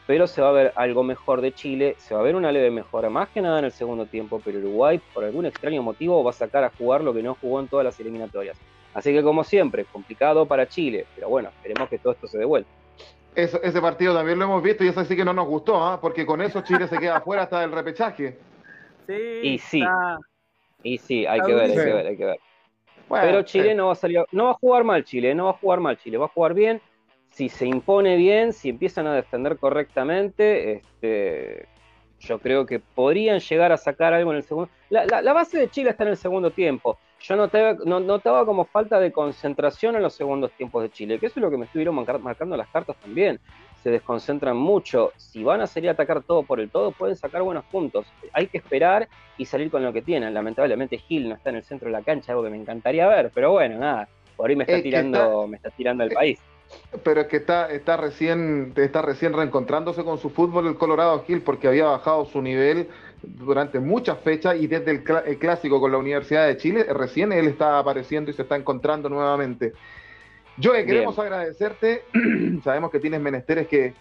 pero 0.07 0.27
se 0.27 0.43
va 0.43 0.51
a 0.51 0.53
ver 0.53 0.73
algo 0.77 1.03
mejor 1.03 1.41
de 1.41 1.53
Chile, 1.53 1.95
se 1.99 2.15
va 2.15 2.21
a 2.21 2.25
ver 2.25 2.37
una 2.37 2.53
leve 2.53 2.71
mejora, 2.71 3.09
más 3.09 3.29
que 3.31 3.41
nada 3.41 3.59
en 3.59 3.67
el 3.67 3.73
segundo 3.73 4.07
tiempo, 4.07 4.41
pero 4.45 4.59
Uruguay, 4.59 5.01
por 5.13 5.25
algún 5.25 5.47
extraño 5.47 5.83
motivo, 5.83 6.23
va 6.23 6.31
a 6.31 6.35
sacar 6.35 6.65
a 6.65 6.71
jugar 6.71 7.03
lo 7.03 7.15
que 7.15 7.23
no 7.23 7.37
jugó 7.41 7.61
en 7.61 7.69
todas 7.69 7.85
las 7.85 7.99
eliminatorias. 8.01 8.59
Así 8.93 9.13
que, 9.13 9.23
como 9.23 9.43
siempre, 9.43 9.85
complicado 9.87 10.47
para 10.47 10.69
Chile, 10.69 11.07
pero 11.15 11.29
bueno, 11.29 11.49
esperemos 11.49 11.89
que 11.89 11.99
todo 11.99 12.13
esto 12.13 12.27
se 12.29 12.39
devuelva. 12.39 12.69
ese 13.35 13.81
partido 13.81 14.15
también 14.15 14.39
lo 14.39 14.45
hemos 14.45 14.63
visto 14.63 14.85
y 14.85 14.89
eso 14.89 15.05
sí 15.05 15.17
que 15.17 15.25
no 15.25 15.33
nos 15.33 15.49
gustó, 15.49 15.83
¿ah? 15.83 16.01
porque 16.01 16.27
con 16.27 16.43
eso 16.43 16.61
Chile 16.61 16.87
se 16.87 16.99
queda 16.99 17.17
afuera 17.17 17.43
hasta 17.45 17.65
el 17.65 17.73
repechaje. 17.73 18.39
Sí, 19.07 19.41
y 19.43 19.59
sí, 19.59 19.85
y 20.83 20.97
sí, 20.97 21.27
hay 21.27 21.39
que 21.43 21.53
ver, 21.53 21.65
hay 21.65 21.77
que 21.77 21.93
ver, 21.93 22.07
hay 22.07 22.17
que 22.17 22.25
ver. 22.25 22.39
pero 23.11 23.43
Chile 23.43 23.75
no 23.75 23.89
va 23.89 23.93
a 23.93 23.97
salir, 23.97 24.25
no 24.33 24.45
va 24.45 24.53
a 24.53 24.55
jugar 24.55 24.83
mal 24.83 25.05
Chile, 25.05 25.35
no 25.35 25.45
va 25.45 25.51
a 25.51 25.59
jugar 25.59 25.81
mal 25.81 25.99
Chile, 25.99 26.17
va 26.17 26.25
a 26.25 26.29
jugar 26.29 26.55
bien 26.55 26.81
si 27.35 27.49
se 27.49 27.67
impone 27.67 28.17
bien, 28.17 28.53
si 28.53 28.69
empiezan 28.69 29.09
a 29.09 29.15
defender 29.15 29.59
correctamente, 29.59 30.75
este, 30.75 31.67
yo 32.21 32.39
creo 32.39 32.65
que 32.65 32.79
podrían 32.79 33.41
llegar 33.41 33.73
a 33.73 33.77
sacar 33.77 34.15
algo 34.15 34.31
en 34.31 34.37
el 34.37 34.45
segundo. 34.45 34.71
La, 34.89 35.33
base 35.33 35.59
de 35.59 35.69
Chile 35.69 35.91
está 35.91 36.05
en 36.05 36.11
el 36.11 36.17
segundo 36.17 36.53
tiempo. 36.53 36.97
Yo 37.21 37.35
notaba, 37.35 37.75
notaba 37.85 38.47
como 38.47 38.65
falta 38.67 39.01
de 39.01 39.11
concentración 39.11 39.97
en 39.97 40.03
los 40.03 40.15
segundos 40.15 40.53
tiempos 40.53 40.85
de 40.85 40.91
Chile, 40.91 41.19
que 41.19 41.27
eso 41.27 41.41
es 41.41 41.43
lo 41.43 41.51
que 41.51 41.57
me 41.57 41.65
estuvieron 41.65 41.95
marcando 41.95 42.57
las 42.57 42.69
cartas 42.69 42.97
también. 43.03 43.41
Se 43.83 43.91
desconcentran 43.91 44.57
mucho. 44.57 45.13
Si 45.17 45.43
van 45.43 45.61
a 45.61 45.67
salir 45.67 45.89
a 45.89 45.93
atacar 45.93 46.23
todo 46.23 46.45
por 46.45 46.61
el 46.61 46.71
todo, 46.71 46.93
pueden 46.93 47.17
sacar 47.17 47.43
buenos 47.43 47.65
puntos. 47.65 48.07
Hay 48.33 48.47
que 48.47 48.59
esperar 48.59 49.09
y 49.37 49.45
salir 49.45 49.73
con 49.73 49.83
lo 49.83 49.93
que 49.93 50.03
tienen. 50.03 50.33
Lamentablemente 50.33 50.99
Gil 50.99 51.29
no 51.29 51.35
está 51.35 51.51
en 51.51 51.57
el 51.57 51.65
centro 51.65 51.87
de 51.87 51.93
la 51.93 52.03
cancha, 52.03 52.31
algo 52.31 52.45
que 52.45 52.51
me 52.51 52.59
encantaría 52.59 53.09
ver, 53.09 53.33
pero 53.35 53.51
bueno, 53.51 53.77
nada. 53.79 54.09
Por 54.37 54.51
ahí 54.51 54.57
me 54.57 54.65
está 54.65 54.81
tirando, 54.81 55.49
me 55.49 55.57
está 55.57 55.71
tirando 55.71 56.05
el 56.05 56.11
país. 56.11 56.41
Pero 57.03 57.23
es 57.23 57.27
que 57.27 57.39
está, 57.39 57.71
está, 57.71 57.97
recién, 57.97 58.73
está 58.77 59.03
recién 59.03 59.33
reencontrándose 59.33 60.05
con 60.05 60.19
su 60.19 60.31
fútbol 60.31 60.67
el 60.67 60.77
Colorado 60.77 61.25
Gil 61.25 61.43
porque 61.43 61.69
había 61.69 61.87
bajado 61.87 62.25
su 62.27 62.41
nivel 62.41 62.89
durante 63.23 63.81
muchas 63.81 64.19
fechas 64.21 64.57
y 64.57 64.67
desde 64.67 64.91
el, 64.91 65.39
clásico 65.39 65.81
con 65.81 65.93
la 65.93 65.99
Universidad 65.99 66.47
de 66.47 66.57
Chile, 66.57 66.85
recién 66.85 67.33
él 67.33 67.47
está 67.47 67.79
apareciendo 67.79 68.31
y 68.31 68.35
se 68.35 68.43
está 68.43 68.57
encontrando 68.57 69.09
nuevamente. 69.09 69.73
Yo 70.57 70.73
queremos 70.73 71.19
agradecerte, 71.19 72.05
sabemos 72.65 72.91
que 72.91 73.01
tienes 73.01 73.21
menesteres 73.21 73.67
que, 73.67 73.95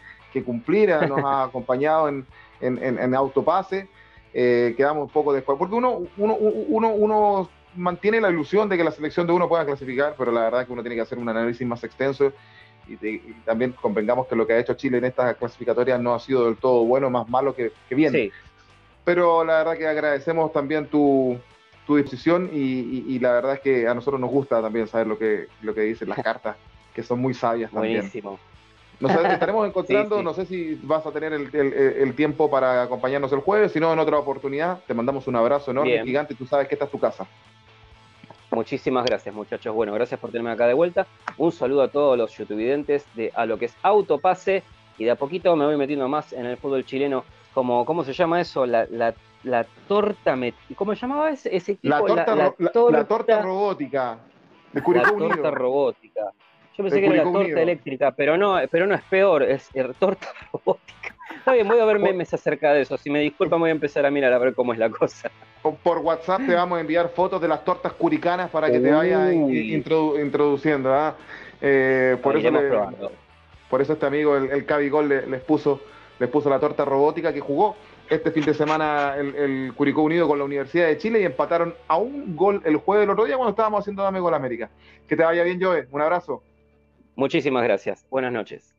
cumplir, 0.45 0.89
nos 1.07 1.23
ha 1.23 1.43
acompañado 1.45 2.09
en, 2.09 2.25
en, 2.59 3.15
autopase, 3.15 3.88
eh, 4.33 4.73
quedamos 4.75 5.03
un 5.03 5.13
poco 5.13 5.33
después, 5.33 5.57
porque 5.57 5.75
uno, 5.75 6.03
uno, 6.17 6.36
uno, 6.36 6.89
uno 6.89 7.49
mantiene 7.75 8.21
la 8.21 8.29
ilusión 8.29 8.69
de 8.69 8.77
que 8.77 8.83
la 8.83 8.91
selección 8.91 9.27
de 9.27 9.33
uno 9.33 9.47
pueda 9.47 9.65
clasificar, 9.65 10.15
pero 10.17 10.31
la 10.31 10.41
verdad 10.41 10.62
es 10.62 10.67
que 10.67 10.73
uno 10.73 10.83
tiene 10.83 10.95
que 10.95 11.01
hacer 11.01 11.17
un 11.17 11.29
análisis 11.29 11.65
más 11.67 11.83
extenso 11.83 12.33
y, 12.87 13.19
también 13.45 13.73
convengamos 13.73 14.27
que 14.27 14.35
lo 14.35 14.45
que 14.45 14.53
ha 14.53 14.59
hecho 14.59 14.73
Chile 14.73 14.97
en 14.97 15.05
estas 15.05 15.35
clasificatorias 15.37 15.99
no 15.99 16.13
ha 16.13 16.19
sido 16.19 16.45
del 16.45 16.57
todo 16.57 16.83
bueno, 16.85 17.09
más 17.09 17.27
malo 17.29 17.55
que, 17.55 17.71
bien. 17.89 18.31
Pero 19.05 19.43
la 19.43 19.59
verdad 19.59 19.77
que 19.77 19.87
agradecemos 19.87 20.51
también 20.53 20.87
tu, 20.87 21.37
tu 21.85 21.95
decisión 21.95 22.49
y, 22.53 23.19
la 23.19 23.33
verdad 23.33 23.53
es 23.55 23.59
que 23.61 23.87
a 23.87 23.93
nosotros 23.93 24.19
nos 24.19 24.29
gusta 24.29 24.61
también 24.61 24.87
saber 24.87 25.07
lo 25.07 25.17
que, 25.17 25.47
lo 25.61 25.73
que 25.73 25.81
dicen 25.81 26.09
las 26.09 26.19
cartas, 26.23 26.55
que 26.93 27.03
son 27.03 27.19
muy 27.19 27.33
sabias 27.33 27.71
también. 27.71 27.97
Buenísimo. 27.97 28.39
Nos 28.99 29.11
estaremos 29.25 29.67
encontrando, 29.67 30.21
no 30.23 30.33
sé 30.33 30.45
si 30.45 30.79
vas 30.83 31.05
a 31.05 31.11
tener 31.11 31.33
el, 31.33 32.13
tiempo 32.15 32.49
para 32.49 32.83
acompañarnos 32.83 33.31
el 33.33 33.39
jueves, 33.39 33.71
si 33.71 33.79
no 33.79 33.91
en 33.91 33.99
otra 33.99 34.17
oportunidad, 34.17 34.79
te 34.87 34.93
mandamos 34.93 35.27
un 35.27 35.35
abrazo 35.35 35.71
enorme, 35.71 36.03
gigante, 36.03 36.35
tú 36.35 36.45
sabes 36.45 36.67
que 36.67 36.75
esta 36.75 36.85
es 36.85 36.91
tu 36.91 36.99
casa. 36.99 37.27
Muchísimas 38.63 39.04
gracias, 39.04 39.36
muchachos. 39.36 39.76
Bueno, 39.76 39.91
gracias 39.91 40.17
por 40.17 40.32
tenerme 40.32 40.52
acá 40.52 40.65
de 40.67 40.73
vuelta. 40.73 41.06
Un 41.38 41.52
saludo 41.52 41.82
a 41.82 41.89
todos 41.89 42.17
los 42.17 42.32
youtubidentes 42.38 43.06
de 43.13 43.30
a 43.36 43.45
lo 43.45 43.58
que 43.58 43.65
es 43.65 43.76
Autopase. 43.84 44.63
Y 44.97 45.04
de 45.04 45.12
a 45.12 45.15
poquito 45.15 45.54
me 45.58 45.65
voy 45.65 45.76
metiendo 45.76 46.08
más 46.08 46.32
en 46.32 46.45
el 46.45 46.56
fútbol 46.56 46.86
chileno. 46.86 47.26
Como, 47.54 47.84
¿Cómo 47.84 48.06
se 48.06 48.13
llama 48.13 48.39
eso? 48.39 48.65
La, 48.65 48.86
la, 48.89 49.13
la 49.43 49.65
torta. 49.89 50.38
¿Cómo 50.78 50.95
se 50.95 51.02
llamaba 51.02 51.32
ese, 51.32 51.54
ese 51.54 51.73
equipo? 51.73 51.93
La 51.93 52.06
torta, 52.06 52.36
la, 52.58 53.04
torta, 53.06 53.41
robótica. 53.41 54.19
De 54.71 54.82
la 54.93 55.12
torta 55.12 55.52
robótica. 55.52 56.32
Yo 56.78 56.86
pensé 56.86 57.02
que 57.02 57.08
era 57.08 57.17
la 57.17 57.32
torta 57.34 57.62
eléctrica, 57.62 58.12
pero 58.12 58.38
no, 58.38 58.62
pero 58.71 58.88
no 58.88 58.95
es 58.95 59.04
peor, 59.04 59.43
es 59.43 59.69
torta 59.99 60.28
robótica. 60.54 61.02
Está 61.29 61.53
bien, 61.53 61.67
voy 61.67 61.79
a 61.79 61.86
ver 61.86 61.99
memes 61.99 62.33
acerca 62.33 62.73
de 62.73 62.81
eso. 62.81 62.97
Si 62.97 63.09
me 63.09 63.19
disculpan, 63.19 63.59
voy 63.59 63.69
a 63.69 63.73
empezar 63.73 64.05
a 64.05 64.12
mirar 64.12 64.33
a 64.33 64.38
ver 64.38 64.53
cómo 64.53 64.73
es 64.73 64.79
la 64.79 64.89
cosa. 64.89 65.31
Por 65.62 65.99
WhatsApp 65.99 66.45
te 66.45 66.53
vamos 66.53 66.77
a 66.77 66.81
enviar 66.81 67.09
fotos 67.09 67.41
de 67.41 67.47
las 67.47 67.63
tortas 67.63 67.93
curicanas 67.93 68.49
para 68.49 68.69
que 68.69 68.79
te 68.79 68.91
vayas 68.91 69.33
introduciendo. 69.33 70.93
¿ah? 70.93 71.15
Eh, 71.62 72.17
por, 72.21 72.38
eso 72.38 72.51
por 73.69 73.81
eso 73.81 73.93
este 73.93 74.05
amigo, 74.05 74.36
el, 74.36 74.51
el 74.51 74.65
Cabigol, 74.65 75.07
les, 75.07 75.41
puso, 75.41 75.81
les 76.19 76.29
puso 76.29 76.49
la 76.49 76.59
torta 76.59 76.83
robótica 76.83 77.33
que 77.33 77.39
jugó 77.39 77.75
este 78.09 78.31
fin 78.31 78.43
de 78.43 78.53
semana 78.53 79.15
el, 79.17 79.36
el, 79.36 79.73
Curicó 79.73 80.03
Unido 80.03 80.27
con 80.27 80.38
la 80.38 80.45
Universidad 80.45 80.88
de 80.88 80.97
Chile 80.97 81.21
y 81.21 81.25
empataron 81.25 81.73
a 81.88 81.97
un 81.97 82.36
gol 82.36 82.62
el 82.65 82.75
jueves 82.75 83.03
del 83.03 83.12
otro 83.12 83.25
día 83.25 83.38
cuando 83.38 83.51
estábamos 83.51 83.79
haciendo 83.79 84.03
Dame 84.03 84.19
Gol 84.19 84.33
América. 84.33 84.69
Que 85.07 85.15
te 85.15 85.23
vaya 85.23 85.43
bien, 85.43 85.62
Joe. 85.62 85.88
Un 85.91 86.01
abrazo. 86.01 86.43
Muchísimas 87.15 87.63
gracias. 87.63 88.05
Buenas 88.09 88.33
noches. 88.33 88.75